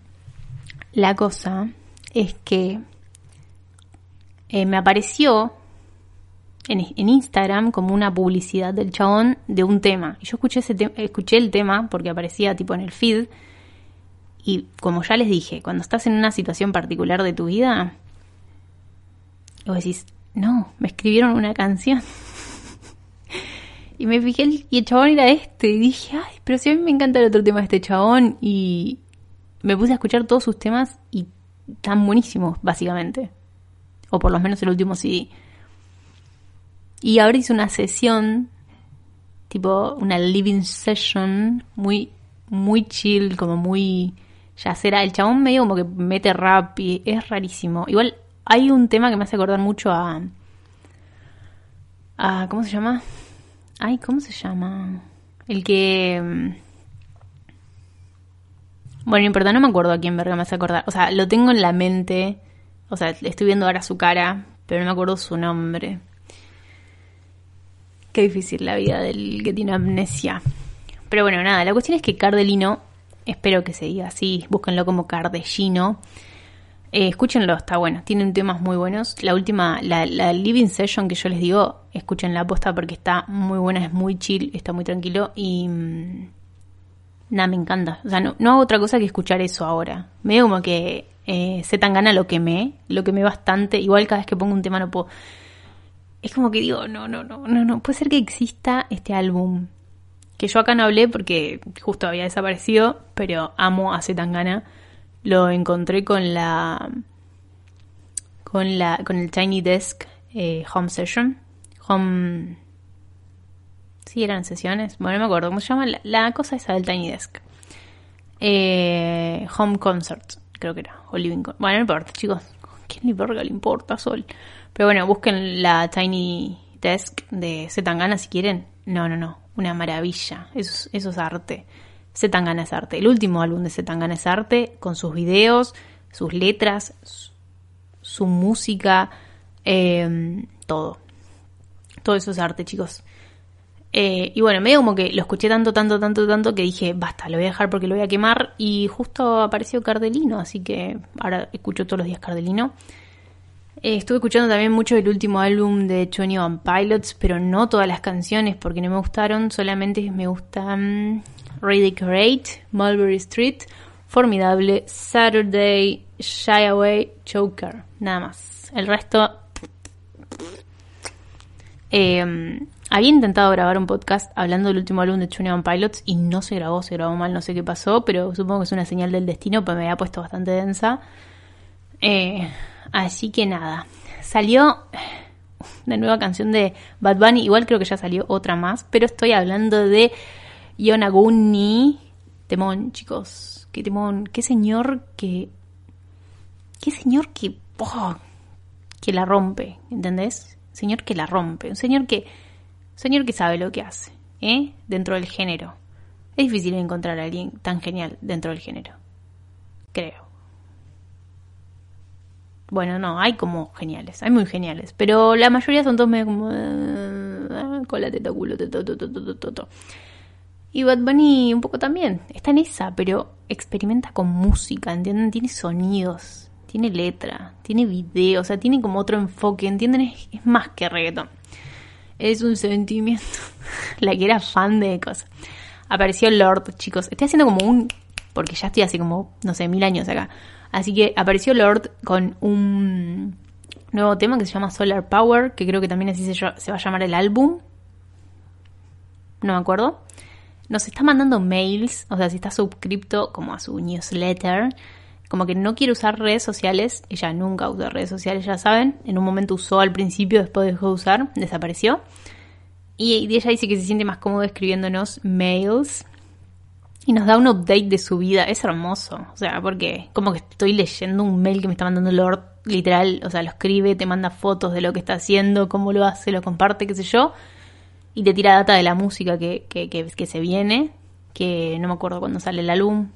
la 0.93 1.17
cosa 1.17 1.71
es 2.13 2.35
que 2.45 2.79
eh, 4.49 4.65
me 4.65 4.77
apareció 4.77 5.55
en, 6.69 7.09
Instagram 7.09 7.73
como 7.73 7.93
una 7.93 8.15
publicidad 8.15 8.73
del 8.73 8.93
chabón 8.93 9.39
de 9.49 9.65
un 9.65 9.81
tema. 9.81 10.19
Y 10.21 10.27
yo 10.27 10.37
escuché, 10.37 10.61
ese 10.61 10.77
escuché 10.99 11.37
el 11.37 11.51
tema 11.51 11.89
porque 11.91 12.11
aparecía 12.11 12.55
tipo 12.55 12.75
en 12.75 12.81
el 12.81 12.93
feed. 12.93 13.27
Y 14.45 14.67
como 14.81 15.03
ya 15.03 15.17
les 15.17 15.29
dije, 15.29 15.63
cuando 15.63 15.81
estás 15.81 16.07
en 16.07 16.13
una 16.13 16.31
situación 16.31 16.73
particular 16.73 17.23
de 17.23 17.33
tu 17.33 17.47
vida, 17.47 17.95
vos 19.65 19.77
decís, 19.77 20.05
no, 20.35 20.73
me 20.79 20.89
escribieron 20.89 21.31
una 21.31 21.55
canción. 21.55 22.03
y 23.99 24.07
me 24.07 24.21
fijé 24.21 24.67
y 24.69 24.79
el 24.79 24.85
chabón 24.85 25.09
era 25.09 25.29
este. 25.29 25.71
Y 25.71 25.79
dije, 25.79 26.19
ay, 26.19 26.41
pero 26.45 26.59
si 26.59 26.69
a 26.69 26.75
mí 26.75 26.83
me 26.83 26.91
encanta 26.91 27.21
el 27.21 27.27
otro 27.27 27.43
tema 27.43 27.61
de 27.61 27.65
este 27.65 27.81
chabón. 27.81 28.37
Y 28.43 28.99
me 29.63 29.77
puse 29.77 29.93
a 29.93 29.95
escuchar 29.95 30.25
todos 30.25 30.45
sus 30.45 30.59
temas 30.59 30.99
y 31.11 31.27
están 31.67 32.05
buenísimos, 32.05 32.59
básicamente. 32.61 33.31
O 34.11 34.19
por 34.19 34.31
lo 34.31 34.41
menos 34.41 34.63
el 34.63 34.69
último 34.69 34.95
CD. 34.95 35.29
Y 37.01 37.19
ahora 37.19 37.39
hice 37.39 37.53
una 37.53 37.71
sesión, 37.71 38.51
tipo 39.49 39.95
una 39.95 40.19
living 40.19 40.63
session, 40.63 41.65
muy, 41.77 42.11
muy 42.51 42.85
chill, 42.85 43.37
como 43.37 43.57
muy 43.57 44.13
ya 44.57 44.75
será. 44.75 45.03
El 45.03 45.13
chabón 45.13 45.43
medio 45.43 45.63
como 45.63 45.77
que 45.77 45.85
mete 45.85 46.33
rap 46.33 46.79
y 46.79 47.03
es 47.05 47.29
rarísimo. 47.29 47.85
Igual 47.89 48.15
hay 48.45 48.71
un 48.71 48.89
tema 48.89 49.11
que 49.11 49.17
me 49.17 49.25
hace 49.25 49.37
acordar 49.37 49.59
mucho 49.59 49.91
a. 49.91 50.21
a 52.17 52.47
¿Cómo 52.49 52.63
se 52.63 52.71
llama? 52.71 53.03
Ay, 53.79 53.99
¿cómo 53.99 54.21
se 54.21 54.33
llama? 54.33 55.03
El 55.49 55.65
que. 55.65 56.21
Mm, 56.23 56.65
bueno, 59.07 59.23
no 59.23 59.27
importa, 59.27 59.53
no 59.53 59.61
me 59.61 59.69
acuerdo 59.69 59.93
a 59.93 59.99
quién 59.99 60.17
verga 60.17 60.37
me 60.37 60.43
hace 60.43 60.55
acordar. 60.55 60.85
O 60.87 60.91
sea, 60.91 61.11
lo 61.11 61.29
tengo 61.29 61.51
en 61.51 61.61
la 61.61 61.73
mente. 61.73 62.39
O 62.89 62.97
sea, 62.97 63.11
estoy 63.11 63.47
viendo 63.47 63.67
ahora 63.67 63.83
su 63.83 63.97
cara, 63.97 64.47
pero 64.67 64.81
no 64.81 64.87
me 64.87 64.93
acuerdo 64.93 65.17
su 65.17 65.37
nombre. 65.37 66.01
Qué 68.13 68.23
difícil 68.23 68.65
la 68.65 68.77
vida 68.77 69.01
del 69.01 69.43
que 69.43 69.53
tiene 69.53 69.73
amnesia. 69.73 70.41
Pero 71.09 71.25
bueno, 71.25 71.43
nada, 71.43 71.65
la 71.65 71.73
cuestión 71.73 71.97
es 71.97 72.03
que 72.03 72.17
Cardelino 72.17 72.81
Espero 73.27 73.65
que 73.65 73.73
se 73.73 73.87
diga 73.87 74.09
así. 74.09 74.45
Búsquenlo 74.49 74.85
como 74.85 75.07
Cardellino. 75.07 76.01
Eh, 76.93 77.09
escúchenlo, 77.09 77.55
está 77.55 77.77
bueno. 77.77 78.03
Tienen 78.05 78.33
temas 78.33 78.61
muy 78.61 78.77
buenos. 78.77 79.21
La 79.23 79.35
última, 79.35 79.81
la, 79.83 80.05
Living 80.33 80.69
Session 80.69 81.09
que 81.09 81.17
yo 81.17 81.29
les 81.29 81.41
digo, 81.41 81.81
escuchen 81.93 82.33
la 82.35 82.47
posta 82.47 82.73
porque 82.73 82.95
está 82.95 83.25
muy 83.27 83.59
buena, 83.59 83.85
es 83.85 83.93
muy 83.93 84.17
chill, 84.17 84.53
está 84.55 84.73
muy 84.73 84.85
tranquilo 84.85 85.33
y. 85.35 85.67
Mm, 85.67 86.29
nada, 87.31 87.47
me 87.49 87.57
encanta. 87.57 88.01
O 88.05 88.09
sea, 88.09 88.21
no, 88.21 88.37
hago 88.39 88.61
otra 88.61 88.79
cosa 88.79 88.99
que 89.01 89.07
escuchar 89.07 89.41
eso 89.41 89.65
ahora. 89.65 90.11
Me 90.23 90.41
como 90.41 90.63
que 90.63 91.09
eh, 91.27 91.63
sé 91.65 91.79
tan 91.79 91.95
gana 91.95 92.13
lo 92.13 92.27
que 92.29 92.39
me, 92.39 92.75
lo 92.87 93.03
que 93.03 93.13
me 93.13 93.25
bastante. 93.25 93.81
Igual 93.81 94.07
cada 94.07 94.21
vez 94.21 94.27
que 94.27 94.37
pongo 94.37 94.53
un 94.55 94.63
tema 94.63 94.79
no 94.79 94.91
puedo. 94.91 95.09
Es 96.23 96.33
como 96.33 96.51
que 96.53 96.61
digo, 96.61 96.87
no, 96.87 97.09
no, 97.09 97.25
no, 97.25 97.49
no, 97.49 97.65
no. 97.65 97.81
Puede 97.81 97.99
ser 97.99 98.09
que 98.09 98.19
exista 98.19 98.87
este 98.89 99.15
álbum 99.15 99.67
que 100.37 100.49
yo 100.49 100.61
acá 100.61 100.75
no 100.75 100.85
hablé 100.85 101.09
porque 101.09 101.61
justo 101.81 102.07
había 102.07 102.25
desaparecido, 102.25 103.01
pero 103.15 103.53
amo 103.57 103.95
a 103.95 104.03
Zetangana. 104.03 104.65
Lo 105.23 105.49
encontré 105.51 106.05
con 106.05 106.35
la 106.35 106.91
con 108.43 108.79
la 108.79 109.01
con 109.05 109.17
el 109.17 109.31
Tiny 109.31 109.63
Desk 109.63 110.05
eh, 110.35 110.65
Home 110.75 110.89
Session, 110.89 111.39
Home 111.89 112.57
Sí, 114.07 114.23
eran 114.23 114.45
sesiones. 114.45 114.99
Bueno, 114.99 115.19
no 115.19 115.25
me 115.25 115.27
acuerdo 115.27 115.49
cómo 115.49 115.61
se 115.61 115.69
llama 115.69 115.87
la, 116.03 116.33
cosa 116.33 116.57
esa 116.57 116.75
del 116.75 116.85
Tiny 116.85 117.11
Desk. 117.11 117.39
Eh, 118.39 119.47
home 119.57 119.79
Concert, 119.79 120.35
creo 120.53 120.75
que 120.75 120.81
era. 120.81 121.01
O 121.11 121.17
Living 121.17 121.43
Bueno, 121.59 121.79
no 121.79 121.81
importa, 121.81 122.13
chicos. 122.13 122.43
¿Quién 122.87 123.07
le 123.07 123.15
verga 123.15 123.43
le 123.43 123.51
importa, 123.51 123.97
Sol? 123.97 124.25
Pero 124.73 124.87
bueno, 124.87 125.07
busquen 125.07 125.63
la 125.63 125.89
Tiny 125.89 126.59
Desk 126.81 127.23
de 127.31 127.67
Zetangana 127.71 128.19
si 128.19 128.29
quieren. 128.29 128.67
No, 128.85 129.09
no, 129.09 129.17
no 129.17 129.44
una 129.57 129.75
maravilla. 129.75 130.49
Eso, 130.55 130.89
eso 130.93 131.11
es 131.11 131.19
arte. 131.19 131.67
Zetangana 132.15 132.63
es 132.63 132.73
arte. 132.73 132.99
El 132.99 133.09
último 133.09 133.43
álbum 133.43 133.63
de 133.63 133.71
Zetangana 133.71 134.15
es 134.15 134.27
arte, 134.27 134.77
con 134.79 134.95
sus 134.95 135.13
videos, 135.15 135.75
sus 136.13 136.33
letras, 136.33 136.95
su, 138.01 138.27
música, 138.27 139.11
em, 139.65 140.47
todo. 140.67 140.99
Todo 142.03 142.15
eso 142.17 142.31
es 142.31 142.39
arte, 142.39 142.65
chicos. 142.65 143.03
Eh, 143.93 144.33
y 144.35 144.41
bueno, 144.41 144.61
medio 144.61 144.79
como 144.79 144.95
que 144.95 145.13
lo 145.13 145.23
escuché 145.23 145.49
tanto, 145.49 145.73
tanto, 145.73 146.01
tanto, 146.01 146.27
tanto 146.27 146.55
que 146.55 146.63
dije, 146.63 146.95
basta, 146.95 147.29
lo 147.29 147.37
voy 147.37 147.45
a 147.45 147.51
dejar 147.51 147.71
porque 147.71 147.87
lo 147.87 147.95
voy 147.95 148.05
a 148.05 148.09
quemar. 148.09 148.55
Y 148.59 148.89
justo 148.89 149.41
apareció 149.41 149.83
Cardelino, 149.83 150.39
así 150.39 150.61
que 150.61 150.99
ahora 151.21 151.49
escucho 151.53 151.87
todos 151.87 151.99
los 151.99 152.07
días 152.07 152.19
Cardelino. 152.21 152.75
Eh, 153.85 153.97
estuve 153.97 154.17
escuchando 154.17 154.49
también 154.49 154.73
mucho 154.73 154.97
el 154.97 155.07
último 155.07 155.41
álbum 155.41 155.87
de 155.87 156.07
Tony 156.07 156.39
One 156.39 156.61
Pilots, 156.65 157.13
pero 157.13 157.39
no 157.39 157.69
todas 157.69 157.87
las 157.87 158.01
canciones 158.01 158.57
porque 158.57 158.81
no 158.81 158.89
me 158.89 158.97
gustaron, 158.97 159.51
solamente 159.51 160.11
me 160.11 160.27
gustan 160.27 161.23
Really 161.61 161.91
Great, 161.91 162.49
Mulberry 162.73 163.17
Street, 163.17 163.59
Formidable, 164.07 164.85
Saturday, 164.87 166.03
Shy 166.19 166.65
Away, 166.65 167.13
Choker, 167.27 167.83
nada 168.01 168.21
más. 168.21 168.73
El 168.75 168.87
resto... 168.87 169.39
Em, 171.91 172.67
había 172.89 173.09
intentado 173.11 173.51
grabar 173.51 173.77
un 173.77 173.87
podcast 173.87 174.33
hablando 174.35 174.69
del 174.69 174.79
último 174.79 175.03
álbum 175.03 175.19
de 175.19 175.27
Tony 175.27 175.51
One 175.51 175.63
Pilots 175.63 176.05
y 176.07 176.17
no 176.17 176.41
se 176.41 176.55
grabó, 176.55 176.83
se 176.83 176.95
grabó 176.95 177.17
mal, 177.17 177.35
no 177.35 177.43
sé 177.43 177.53
qué 177.53 177.63
pasó, 177.63 178.03
pero 178.07 178.35
supongo 178.35 178.61
que 178.61 178.65
es 178.65 178.73
una 178.73 178.87
señal 178.87 179.13
del 179.13 179.27
destino, 179.27 179.63
pues 179.63 179.77
me 179.77 179.83
había 179.83 179.99
puesto 179.99 180.23
bastante 180.23 180.53
densa. 180.53 181.01
Eh, 182.01 182.49
Así 182.95 183.31
que 183.31 183.45
nada, 183.45 183.89
salió 184.23 184.85
la 185.85 185.97
nueva 185.97 186.17
canción 186.21 186.53
de 186.53 186.75
Bad 187.01 187.17
Bunny, 187.17 187.43
igual 187.43 187.67
creo 187.67 187.81
que 187.81 187.85
ya 187.85 187.97
salió 187.97 188.25
otra 188.29 188.55
más, 188.55 188.87
pero 188.89 189.05
estoy 189.05 189.33
hablando 189.33 189.89
de 189.89 190.13
Yonaguni. 190.79 191.99
Temón, 192.47 192.93
chicos, 192.93 193.67
qué 193.73 193.83
temón, 193.83 194.29
qué 194.29 194.43
señor 194.43 195.09
que... 195.17 195.49
Qué 196.81 196.93
señor 196.93 197.31
que... 197.31 197.57
Que 199.01 199.13
la 199.13 199.25
rompe, 199.25 199.77
¿entendés? 199.91 200.57
Señor 200.71 201.03
que 201.03 201.17
la 201.17 201.27
rompe, 201.27 201.71
un 201.71 201.77
señor 201.77 202.07
que... 202.07 202.25
señor 202.95 203.25
que 203.25 203.33
sabe 203.33 203.59
lo 203.59 203.73
que 203.73 203.83
hace, 203.83 204.13
¿eh? 204.41 204.73
Dentro 204.87 205.17
del 205.17 205.27
género. 205.27 205.75
Es 206.37 206.45
difícil 206.45 206.75
encontrar 206.75 207.19
a 207.19 207.25
alguien 207.25 207.51
tan 207.59 207.81
genial 207.81 208.19
dentro 208.21 208.53
del 208.53 208.61
género. 208.61 208.93
Creo. 209.93 210.24
Bueno, 212.71 212.99
no, 212.99 213.21
hay 213.21 213.35
como 213.35 213.73
geniales, 213.75 214.23
hay 214.23 214.31
muy 214.31 214.47
geniales, 214.47 214.95
pero 214.97 215.37
la 215.37 215.51
mayoría 215.51 215.85
son 215.85 215.97
todos 215.97 216.09
medio 216.09 216.27
como 216.27 216.49
ah, 216.51 217.83
cola, 217.87 218.11
teta, 218.11 218.33
culo, 218.33 218.57
Y 220.73 220.83
Bad 220.83 220.99
Bunny 220.99 221.53
un 221.53 221.61
poco 221.61 221.79
también, 221.79 222.23
está 222.33 222.51
en 222.51 222.59
esa, 222.59 222.97
pero 222.97 223.35
experimenta 223.49 224.13
con 224.13 224.29
música, 224.29 224.93
¿entienden? 224.93 225.31
Tiene 225.31 225.49
sonidos, 225.49 226.51
tiene 226.67 226.91
letra, 226.91 227.55
tiene 227.63 227.85
video, 227.85 228.41
o 228.41 228.45
sea, 228.45 228.59
tiene 228.59 228.81
como 228.81 228.99
otro 228.99 229.19
enfoque, 229.19 229.67
¿entienden? 229.67 230.01
Es, 230.01 230.29
es 230.33 230.47
más 230.47 230.71
que 230.71 230.89
reggaeton. 230.89 231.29
Es 232.19 232.43
un 232.43 232.57
sentimiento. 232.57 233.25
la 234.01 234.17
que 234.17 234.25
era 234.25 234.41
fan 234.41 234.81
de 234.81 235.01
cosas. 235.01 235.27
Apareció 235.89 236.31
Lord, 236.31 236.77
chicos. 236.77 237.09
Estoy 237.11 237.27
haciendo 237.27 237.45
como 237.45 237.65
un. 237.67 237.89
Porque 238.33 238.55
ya 238.55 238.69
estoy 238.69 238.83
así 238.83 238.99
como, 238.99 239.33
no 239.45 239.55
sé, 239.55 239.69
mil 239.69 239.83
años 239.85 240.09
acá. 240.09 240.29
Así 240.75 240.93
que 240.93 241.15
apareció 241.17 241.55
Lord 241.55 241.93
con 242.03 242.37
un 242.41 243.37
nuevo 243.93 244.19
tema 244.19 244.39
que 244.39 244.45
se 244.45 244.53
llama 244.53 244.73
Solar 244.73 245.09
Power, 245.09 245.55
que 245.55 245.69
creo 245.69 245.81
que 245.81 245.87
también 245.87 246.09
así 246.09 246.35
se, 246.35 246.45
va 246.45 246.57
a 246.57 246.79
llamar 246.79 247.05
el 247.05 247.15
álbum. 247.15 247.61
No 249.41 249.53
me 249.53 249.59
acuerdo. 249.61 250.01
Nos 250.69 250.89
está 250.89 251.05
mandando 251.05 251.39
mails, 251.39 252.07
o 252.11 252.17
sea, 252.17 252.29
si 252.29 252.35
está 252.35 252.51
suscripto 252.51 253.33
como 253.33 253.55
a 253.55 253.61
su 253.61 253.79
newsletter, 253.79 254.75
como 255.29 255.47
que 255.47 255.55
no 255.55 255.77
quiere 255.77 255.93
usar 255.93 256.19
redes 256.19 256.43
sociales, 256.43 257.05
ella 257.09 257.33
nunca 257.33 257.71
usa 257.71 257.89
redes 257.89 258.09
sociales, 258.09 258.45
ya 258.45 258.59
saben, 258.59 258.97
en 259.05 259.17
un 259.17 259.23
momento 259.23 259.55
usó 259.55 259.79
al 259.79 259.93
principio, 259.93 260.41
después 260.41 260.67
dejó 260.67 260.89
de 260.89 260.93
usar, 260.95 261.33
desapareció. 261.37 262.01
Y 262.97 263.33
ella 263.33 263.51
dice 263.51 263.69
que 263.69 263.77
se 263.77 263.87
siente 263.87 264.05
más 264.05 264.19
cómodo 264.19 264.43
escribiéndonos 264.43 265.21
mails 265.23 266.05
y 267.07 267.13
nos 267.13 267.27
da 267.27 267.37
un 267.37 267.47
update 267.47 267.89
de 267.89 267.99
su 267.99 268.19
vida. 268.19 268.45
Es 268.45 268.65
hermoso. 268.65 269.27
O 269.33 269.37
sea, 269.37 269.61
porque 269.61 270.09
como 270.13 270.33
que 270.33 270.39
estoy 270.39 270.73
leyendo 270.73 271.23
un 271.23 271.43
mail 271.43 271.61
que 271.61 271.69
me 271.69 271.75
está 271.75 271.85
mandando 271.85 272.11
Lord, 272.11 272.43
literal. 272.65 273.21
O 273.25 273.31
sea, 273.31 273.43
lo 273.43 273.51
escribe, 273.51 273.95
te 273.95 274.07
manda 274.07 274.31
fotos 274.31 274.73
de 274.73 274.81
lo 274.81 274.93
que 274.93 275.01
está 275.01 275.15
haciendo, 275.15 275.69
cómo 275.69 275.93
lo 275.93 276.05
hace, 276.05 276.33
lo 276.33 276.41
comparte, 276.43 276.87
qué 276.87 276.95
sé 276.95 277.03
yo. 277.03 277.33
Y 278.15 278.23
te 278.23 278.33
tira 278.33 278.55
data 278.55 278.75
de 278.75 278.83
la 278.83 278.95
música 278.95 279.39
que, 279.39 279.67
que, 279.69 279.89
que, 279.89 280.27
se 280.27 280.41
viene. 280.41 280.93
Que 281.35 281.79
no 281.81 281.89
me 281.89 281.95
acuerdo 281.95 282.21
cuándo 282.21 282.41
sale 282.41 282.61
el 282.61 282.71
álbum. 282.71 283.09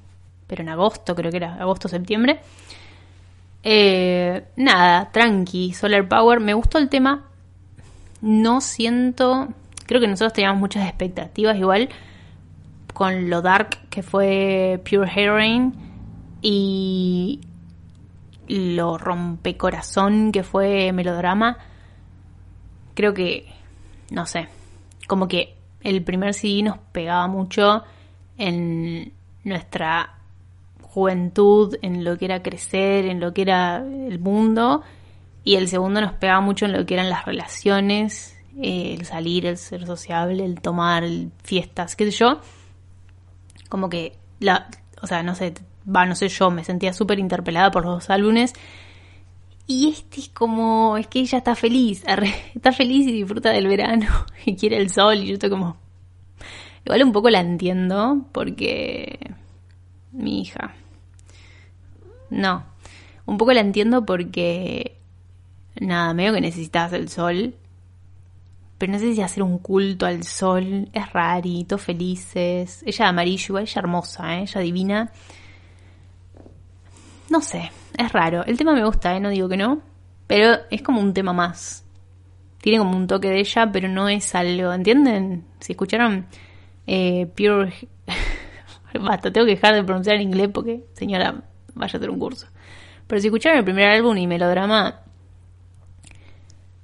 Pero 0.47 0.63
en 0.63 0.69
agosto, 0.69 1.15
creo 1.15 1.31
que 1.31 1.39
era 1.39 1.55
agosto, 1.55 1.89
septiembre. 1.89 2.41
Eh, 3.63 4.45
nada, 4.57 5.11
tranqui, 5.13 5.73
Solar 5.73 6.09
Power. 6.09 6.41
Me 6.41 6.53
gustó 6.53 6.79
el 6.79 6.91
tema. 6.91 7.25
No 8.21 8.61
siento. 8.61 9.49
Creo 9.87 10.01
que 10.01 10.09
nosotros 10.09 10.35
teníamos 10.35 10.61
muchas 10.61 10.87
expectativas 10.87 11.57
igual 11.57 11.89
con 12.99 13.31
lo 13.31 13.43
dark 13.43 13.89
que 13.91 14.03
fue 14.03 14.83
Pure 14.83 15.09
Heroine 15.09 15.71
y 16.43 17.39
lo 18.49 18.99
rompecorazón 18.99 20.33
que 20.33 20.43
fue 20.43 20.93
Melodrama. 20.93 21.59
Creo 22.95 23.15
que, 23.15 23.47
no 24.11 24.27
sé, 24.27 24.49
como 25.07 25.29
que 25.29 25.55
el 25.81 26.03
primer 26.03 26.35
CD 26.35 26.65
nos 26.65 26.79
pegaba 26.91 27.29
mucho 27.29 27.85
en 28.37 29.13
nuestra 29.45 30.19
juventud, 30.83 31.77
en 31.83 32.03
lo 32.03 32.19
que 32.19 32.25
era 32.25 32.43
crecer, 32.43 33.05
en 33.05 33.21
lo 33.21 33.33
que 33.33 33.43
era 33.43 33.77
el 33.77 34.19
mundo, 34.19 34.83
y 35.45 35.55
el 35.55 35.69
segundo 35.69 36.01
nos 36.01 36.15
pegaba 36.15 36.41
mucho 36.41 36.67
en 36.67 36.73
lo 36.73 36.85
que 36.85 36.95
eran 36.95 37.11
las 37.11 37.27
relaciones, 37.27 38.37
eh, 38.61 38.97
el 38.99 39.05
salir, 39.05 39.47
el 39.47 39.57
ser 39.57 39.87
sociable, 39.87 40.45
el 40.45 40.61
tomar 40.61 41.05
fiestas, 41.45 41.95
qué 41.95 42.11
sé 42.11 42.19
yo 42.19 42.41
como 43.69 43.89
que 43.89 44.17
la, 44.41 44.69
o 45.03 45.07
sea, 45.07 45.23
no 45.23 45.35
sé, 45.35 45.55
va, 45.85 46.07
no 46.07 46.15
sé, 46.15 46.29
yo 46.29 46.51
me 46.51 46.65
sentía 46.65 46.93
súper 46.93 47.19
interpelada 47.19 47.71
por 47.71 47.85
los 47.85 48.11
álbumes. 48.11 48.53
Y 49.67 49.91
este 49.91 50.21
es 50.21 50.29
como, 50.31 50.97
es 50.97 51.07
que 51.09 51.21
ella 51.21 51.39
está 51.39 51.55
feliz, 51.55 52.03
está 52.55 52.73
feliz 52.73 53.07
y 53.07 53.13
disfruta 53.13 53.51
del 53.51 53.69
verano 53.69 54.07
y 54.47 54.57
quiere 54.57 54.79
el 54.79 54.91
sol 54.91 55.19
y 55.19 55.27
yo 55.27 55.35
estoy 55.35 55.51
como... 55.51 55.77
Igual 56.85 57.03
un 57.03 57.13
poco 57.13 57.29
la 57.29 57.41
entiendo 57.41 58.25
porque... 58.33 59.35
Mi 60.11 60.41
hija. 60.41 60.75
No, 62.31 62.65
un 63.27 63.37
poco 63.37 63.53
la 63.53 63.61
entiendo 63.61 64.07
porque... 64.07 64.97
Nada, 65.81 66.15
medio 66.15 66.33
que 66.33 66.41
necesitas 66.41 66.93
el 66.93 67.09
sol 67.09 67.55
pero 68.79 68.93
no 68.93 68.99
sé 69.01 69.13
si 69.13 69.21
hacer 69.21 69.43
un 69.43 69.59
culto 69.59 70.07
al 70.07 70.23
sol, 70.23 70.89
es 70.93 71.13
rarito, 71.13 71.79
felices. 71.79 72.85
Ella 72.87 73.09
amarillo, 73.09 73.59
ella 73.59 73.81
hermosa, 73.81 74.39
¿eh? 74.39 74.43
ella 74.43 74.61
divina. 74.61 75.13
No 77.29 77.43
sé, 77.43 77.73
es 77.97 78.13
raro. 78.13 78.45
El 78.45 78.57
tema 78.57 78.75
me 78.75 78.85
gusta, 78.85 79.17
¿eh? 79.17 79.21
no 79.21 79.31
digo 79.31 79.49
que 79.49 79.57
no, 79.57 79.83
pero 80.29 80.59
es 80.71 80.83
como 80.83 81.01
un 81.01 81.13
tema 81.13 81.33
más. 81.33 81.85
Tiene 82.61 82.79
como 82.79 82.97
un 82.97 83.09
toque 83.09 83.29
de 83.29 83.41
ella, 83.41 83.71
pero 83.73 83.89
no 83.89 84.09
es 84.09 84.33
algo, 84.37 84.73
¿entienden? 84.73 85.45
Si 85.59 85.73
escucharon 85.73 86.27
eh, 86.87 87.27
Pure... 87.37 87.73
Basta, 89.01 89.31
tengo 89.31 89.45
que 89.45 89.55
dejar 89.55 89.75
de 89.75 89.85
pronunciar 89.85 90.17
en 90.17 90.23
inglés 90.23 90.49
porque, 90.53 90.85
señora, 90.95 91.43
vaya 91.75 91.93
a 91.93 91.97
hacer 91.97 92.11
un 92.11 92.19
curso. 92.19 92.47
Pero 93.07 93.21
si 93.21 93.27
escucharon 93.27 93.59
el 93.59 93.65
primer 93.65 93.89
álbum 93.89 94.17
y 94.17 94.27
Melodrama, 94.27 95.03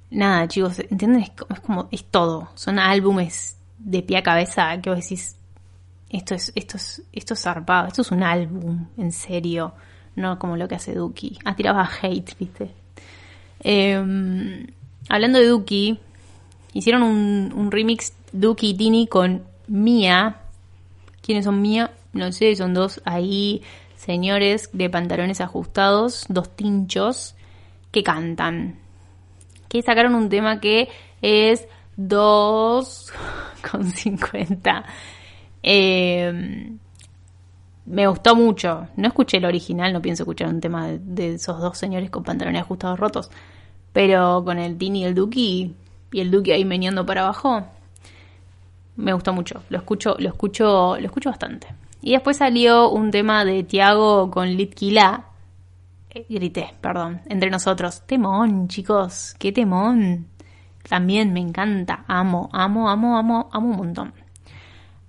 nada, 0.09 0.47
chicos, 0.47 0.79
¿entienden? 0.79 1.21
Es, 1.21 1.59
como, 1.61 1.87
es 1.91 2.03
todo. 2.05 2.49
Son 2.55 2.79
álbumes 2.79 3.57
de 3.77 4.01
pie 4.01 4.17
a 4.17 4.23
cabeza 4.23 4.81
que 4.81 4.89
vos 4.89 4.99
decís, 4.99 5.35
esto 6.09 6.35
es, 6.35 6.51
esto 6.55 6.77
es, 6.77 7.03
esto 7.11 7.33
es 7.33 7.41
zarpado, 7.41 7.87
esto 7.87 8.01
es 8.01 8.11
un 8.11 8.23
álbum, 8.23 8.87
en 8.97 9.11
serio, 9.11 9.73
no 10.15 10.39
como 10.39 10.57
lo 10.57 10.67
que 10.67 10.75
hace 10.75 10.93
Duki. 10.93 11.39
Ah, 11.43 11.55
tiraba 11.55 11.89
hate, 12.01 12.37
viste. 12.39 12.71
Em, 13.59 14.67
hablando 15.09 15.39
de 15.39 15.47
Duki, 15.47 15.99
hicieron 16.73 17.03
un, 17.03 17.53
un 17.55 17.71
remix 17.71 18.13
Duki 18.31 18.69
y 18.69 18.73
Tini 18.75 19.07
con 19.07 19.43
Mia. 19.67 20.37
¿Quiénes 21.21 21.45
son 21.45 21.61
Mia? 21.61 21.91
No 22.13 22.31
sé, 22.31 22.55
son 22.55 22.73
dos 22.73 23.01
ahí 23.05 23.61
señores 23.97 24.69
de 24.71 24.89
pantalones 24.89 25.41
ajustados, 25.41 26.25
dos 26.29 26.55
tinchos 26.55 27.35
que 27.91 28.03
cantan 28.03 28.77
que 29.77 29.83
sacaron 29.83 30.15
un 30.15 30.29
tema 30.29 30.59
que 30.59 30.89
es 31.21 31.67
2,50. 31.97 34.85
Eh, 35.67 36.77
me 37.85 38.07
gustó 38.07 38.35
mucho. 38.35 38.87
No 38.97 39.07
escuché 39.07 39.37
el 39.37 39.45
original, 39.45 39.93
no 39.93 40.01
pienso 40.01 40.23
escuchar 40.23 40.47
un 40.47 40.61
tema 40.61 40.89
de, 40.99 41.33
esos 41.33 41.59
dos 41.59 41.77
señores 41.77 42.11
con 42.11 42.23
pantalones 42.23 42.61
ajustados 42.61 42.99
rotos. 42.99 43.31
Pero 43.93 44.43
con 44.45 44.59
el 44.59 44.77
Tini 44.77 45.01
y 45.01 45.05
el 45.05 45.15
Duki, 45.15 45.73
y 46.11 46.19
el 46.19 46.29
Duki 46.29 46.51
ahí 46.51 46.65
meneando 46.65 47.05
para 47.05 47.23
abajo, 47.23 47.65
me 48.95 49.13
gustó 49.13 49.33
mucho. 49.33 49.63
Lo 49.69 49.77
escucho, 49.77 50.15
lo 50.19 50.29
escucho, 50.29 50.97
lo 50.99 51.05
escucho 51.05 51.29
bastante. 51.29 51.67
Y 52.01 52.11
después 52.11 52.37
salió 52.37 52.89
un 52.89 53.11
tema 53.11 53.45
de 53.45 53.63
Tiago 53.63 54.29
con 54.29 54.55
Litkila, 54.55 55.25
grité, 56.29 56.73
perdón, 56.81 57.21
entre 57.27 57.49
nosotros. 57.49 58.03
Temón, 58.05 58.67
chicos, 58.67 59.35
qué 59.39 59.51
temón. 59.51 60.27
También 60.87 61.33
me 61.33 61.39
encanta, 61.39 62.05
amo, 62.07 62.49
amo, 62.53 62.89
amo, 62.89 63.17
amo, 63.17 63.49
amo 63.51 63.69
un 63.69 63.77
montón. 63.77 64.13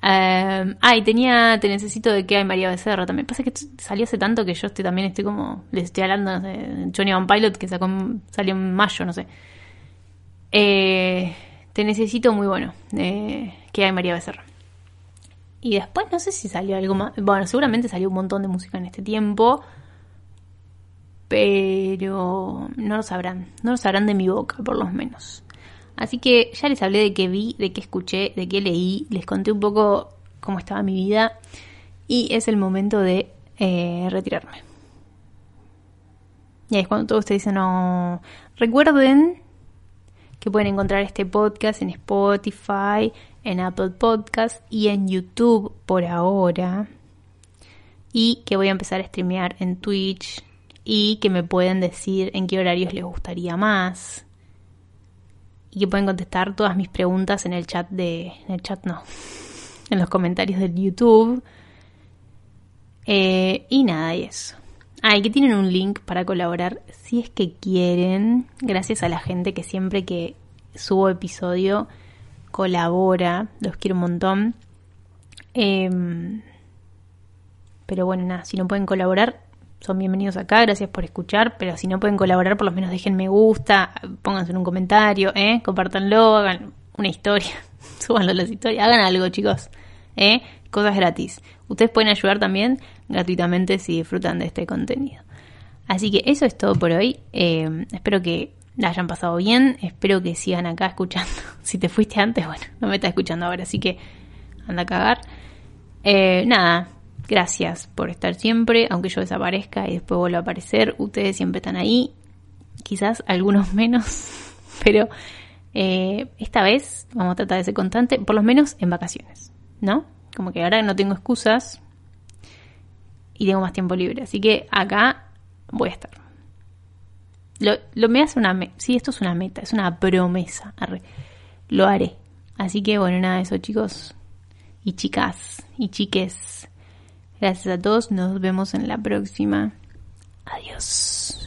Eh, 0.03 0.75
ah, 0.81 0.97
y 0.97 1.03
tenía 1.03 1.59
Te 1.59 1.69
Necesito 1.69 2.13
de 2.13 2.27
que 2.27 2.37
hay 2.37 2.45
María 2.45 2.71
Becerra 2.71 3.07
también. 3.07 3.27
Pasa 3.27 3.43
que 3.43 3.53
salió 3.79 4.05
hace 4.05 4.19
tanto 4.19 4.45
que 4.45 4.55
yo 4.55 4.67
estoy 4.67 4.85
también 4.85 5.09
estoy 5.09 5.25
como. 5.25 5.65
Les 5.73 5.85
estoy 5.85 6.05
hablando 6.05 6.41
de 6.41 6.91
Johnny 6.97 7.13
Van 7.13 7.27
Pilot 7.27 7.57
que 7.57 7.69
sacó, 7.69 7.89
salió 8.31 8.55
en 8.55 8.75
mayo, 8.75 9.05
no 9.05 9.13
sé. 9.13 9.27
Eh, 10.53 11.35
te 11.73 11.85
Necesito 11.85 12.33
muy 12.33 12.47
bueno. 12.47 12.73
de 12.91 13.53
que 13.73 13.85
hay 13.85 13.93
María 13.93 14.15
Becerra. 14.15 14.45
Y 15.61 15.75
después 15.75 16.07
no 16.13 16.21
sé 16.21 16.33
si 16.33 16.49
salió 16.49 16.77
algo 16.77 16.95
más. 16.95 17.13
Bueno, 17.17 17.47
seguramente 17.47 17.89
salió 17.89 18.09
un 18.09 18.15
montón 18.15 18.43
de 18.43 18.49
música 18.49 18.79
en 18.79 18.87
este 18.87 19.03
tiempo 19.03 19.63
pero 21.29 22.69
no 22.77 22.97
lo 22.97 23.03
sabrán, 23.03 23.49
no 23.63 23.73
lo 23.73 23.77
sabrán 23.77 24.07
de 24.07 24.15
mi 24.15 24.29
boca 24.29 24.57
por 24.63 24.77
lo 24.77 24.87
menos. 24.87 25.43
Así 25.97 26.19
que 26.19 26.51
ya 26.55 26.69
les 26.69 26.83
hablé 26.83 26.99
de 26.99 27.15
qué 27.15 27.29
vi, 27.29 27.57
de 27.59 27.73
qué 27.73 27.81
escuché, 27.81 28.33
de 28.37 28.49
qué 28.49 28.61
leí, 28.61 29.07
les 29.11 29.25
conté 29.25 29.51
un 29.53 29.61
poco 29.61 30.11
cómo 30.41 30.59
estaba 30.59 30.83
mi 30.83 30.95
vida 30.95 31.39
y 32.07 32.29
es 32.33 32.49
el 32.49 32.57
momento 32.57 33.01
de 33.01 33.33
eh, 33.59 34.09
retirarme. 34.11 34.63
Y 36.69 36.79
es 36.79 36.89
cuando 36.89 37.07
todos 37.07 37.21
ustedes 37.21 37.43
dicen, 37.43 37.55
no, 37.55 38.21
recuerden 38.57 39.43
que 40.41 40.51
pueden 40.51 40.69
encontrar 40.69 41.03
este 41.03 41.25
podcast 41.25 41.81
en 41.81 41.91
Spotify, 41.91 43.13
en 43.45 43.61
Apple 43.61 43.91
Podcast 43.91 44.63
y 44.69 44.89
en 44.89 45.09
YouTube 45.09 45.73
por 45.87 46.05
ahora. 46.05 46.89
Y 48.13 48.43
que 48.45 48.57
voy 48.57 48.69
a 48.69 48.73
empezar 48.73 49.01
a 49.01 49.07
streamear 49.07 49.57
en 49.61 49.77
Twitch, 49.77 50.45
y 50.89 51.17
que 51.17 51.31
me 51.31 51.43
pueden 51.43 51.81
decir 51.81 52.31
en 52.33 52.47
qué 52.47 52.61
horarios 52.61 52.95
les 52.95 53.03
gustaría 53.03 53.57
más 53.57 54.25
y 55.73 55.81
que 55.81 55.89
pueden 55.89 56.07
contestar 56.07 56.55
todas 56.55 56.77
mis 56.77 56.89
preguntas 56.89 57.45
en 57.45 57.53
el 57.53 57.67
chat 57.67 57.91
de 57.91 58.29
en 58.47 58.55
el 58.55 58.63
chat 58.63 58.87
no 58.87 59.03
en 59.91 59.99
los 59.99 60.09
comentarios 60.09 60.61
del 60.61 60.75
YouTube. 60.77 61.43
Eh, 63.05 63.67
y 63.69 63.85
nada 63.85 64.15
y 64.15 64.23
eso. 64.23 64.57
Ah 65.03 65.17
y 65.17 65.23
que 65.23 65.31
tienen 65.31 65.55
un 65.55 65.73
link 65.73 66.01
para 66.01 66.25
colaborar 66.25 66.83
si 66.93 67.19
es 67.19 67.31
que 67.31 67.53
quieren. 67.53 68.47
Gracias 68.61 69.03
a 69.03 69.09
la 69.09 69.19
gente 69.19 69.55
que 69.55 69.65
siempre 69.65 70.05
que 70.05 70.37
subo 70.77 71.09
episodio 71.09 71.89
colabora 72.53 73.49
los 73.59 73.77
quiero 73.77 73.97
un 73.97 74.03
montón. 74.03 74.55
Em, 75.53 76.43
pero 77.87 78.07
bueno 78.07 78.25
nada 78.25 78.45
si 78.45 78.57
no 78.57 78.69
pueden 78.69 78.87
colaborar 78.87 79.46
son 79.81 79.99
bienvenidos 79.99 80.37
acá, 80.37 80.63
gracias 80.63 80.89
por 80.91 81.05
escuchar, 81.05 81.57
pero 81.59 81.77
si 81.77 81.87
no 81.87 82.01
pueden 82.01 82.17
colaborar, 82.17 82.57
por 82.57 82.65
lo 82.65 82.73
menos 82.73 82.91
dejen 82.91 83.15
me 83.15 83.29
gusta, 83.29 83.93
pónganse 84.23 84.53
en 84.53 84.59
un 84.59 84.65
comentario, 84.65 85.33
¿eh? 85.35 85.61
compártanlo, 85.65 86.37
hagan 86.37 86.73
una 86.97 87.09
historia, 87.09 87.53
súbanlo 87.99 88.33
a 88.33 88.35
las 88.35 88.51
historias, 88.51 88.87
hagan 88.87 89.01
algo 89.01 89.29
chicos, 89.29 89.71
¿eh? 90.17 90.43
cosas 90.71 90.97
gratis. 90.97 91.41
Ustedes 91.69 91.91
pueden 91.91 92.09
ayudar 92.09 92.39
también 92.39 92.81
gratuitamente 93.09 93.79
si 93.79 93.99
disfrutan 93.99 94.39
de 94.39 94.47
este 94.47 94.67
contenido. 94.67 95.23
Así 95.87 96.11
que 96.11 96.23
eso 96.27 96.47
es 96.47 96.57
todo 96.57 96.75
por 96.75 96.91
hoy, 96.91 97.21
eh, 97.33 97.87
espero 97.93 98.23
que 98.23 98.55
la 98.77 98.89
hayan 98.89 99.07
pasado 99.07 99.37
bien, 99.37 99.79
espero 99.83 100.23
que 100.23 100.35
sigan 100.35 100.67
acá 100.67 100.87
escuchando. 100.87 101.31
si 101.63 101.79
te 101.79 101.89
fuiste 101.89 102.21
antes, 102.21 102.47
bueno, 102.47 102.65
no 102.81 102.89
me 102.89 102.97
estás 102.97 103.11
escuchando 103.11 103.47
ahora, 103.47 103.63
así 103.63 103.79
que 103.79 103.99
anda 104.67 104.83
a 104.83 104.87
cagar. 104.87 105.21
Eh, 106.03 106.45
nada, 106.47 106.89
Gracias 107.29 107.89
por 107.89 108.11
estar 108.11 108.35
siempre, 108.35 108.87
aunque 108.91 109.09
yo 109.09 109.21
desaparezca 109.21 109.89
y 109.89 109.95
después 109.95 110.19
vuelva 110.19 110.39
a 110.39 110.41
aparecer. 110.43 110.95
Ustedes 110.99 111.37
siempre 111.37 111.59
están 111.59 111.77
ahí, 111.77 112.15
quizás 112.83 113.25
algunos 113.27 113.75
menos, 113.75 114.53
pero 114.85 115.09
eh, 115.75 116.29
esta 116.39 116.63
vez 116.63 117.09
vamos 117.15 117.33
a 117.33 117.37
tratar 117.37 117.59
de 117.59 117.65
ser 117.65 117.75
constante, 117.75 118.19
por 118.19 118.37
lo 118.37 118.43
menos 118.43 118.77
en 118.79 118.91
vacaciones, 118.91 119.53
¿no? 119.81 120.05
Como 120.37 120.53
que 120.53 120.63
ahora 120.63 120.83
no 120.83 120.95
tengo 120.95 121.15
excusas, 121.15 121.81
y 123.39 123.47
tengo 123.47 123.61
más 123.61 123.73
tiempo 123.73 123.95
libre. 123.97 124.23
Así 124.23 124.41
que 124.41 124.67
acá 124.71 125.29
voy 125.71 125.89
a 125.89 125.93
estar. 125.93 126.11
Lo, 127.59 127.73
lo 127.95 128.09
me 128.09 128.23
hace 128.23 128.39
una... 128.39 128.55
Me 128.55 128.73
sí, 128.77 128.97
esto 128.97 129.11
es 129.11 129.21
una 129.21 129.35
meta, 129.35 129.61
es 129.61 129.73
una 129.73 129.99
promesa. 129.99 130.75
Lo 131.69 131.87
haré. 131.87 132.17
Así 132.59 132.83
que 132.83 132.99
bueno, 132.99 133.19
nada 133.19 133.37
de 133.37 133.43
eso 133.43 133.59
chicos 133.59 134.15
y 134.85 134.93
chicas 134.93 135.65
y 135.77 135.89
chiques. 135.89 136.69
Gracias 137.41 137.79
a 137.79 137.81
todos, 137.81 138.11
nos 138.11 138.41
vemos 138.41 138.75
en 138.75 138.89
la 138.89 138.99
próxima. 138.99 139.73
Adiós. 140.47 141.46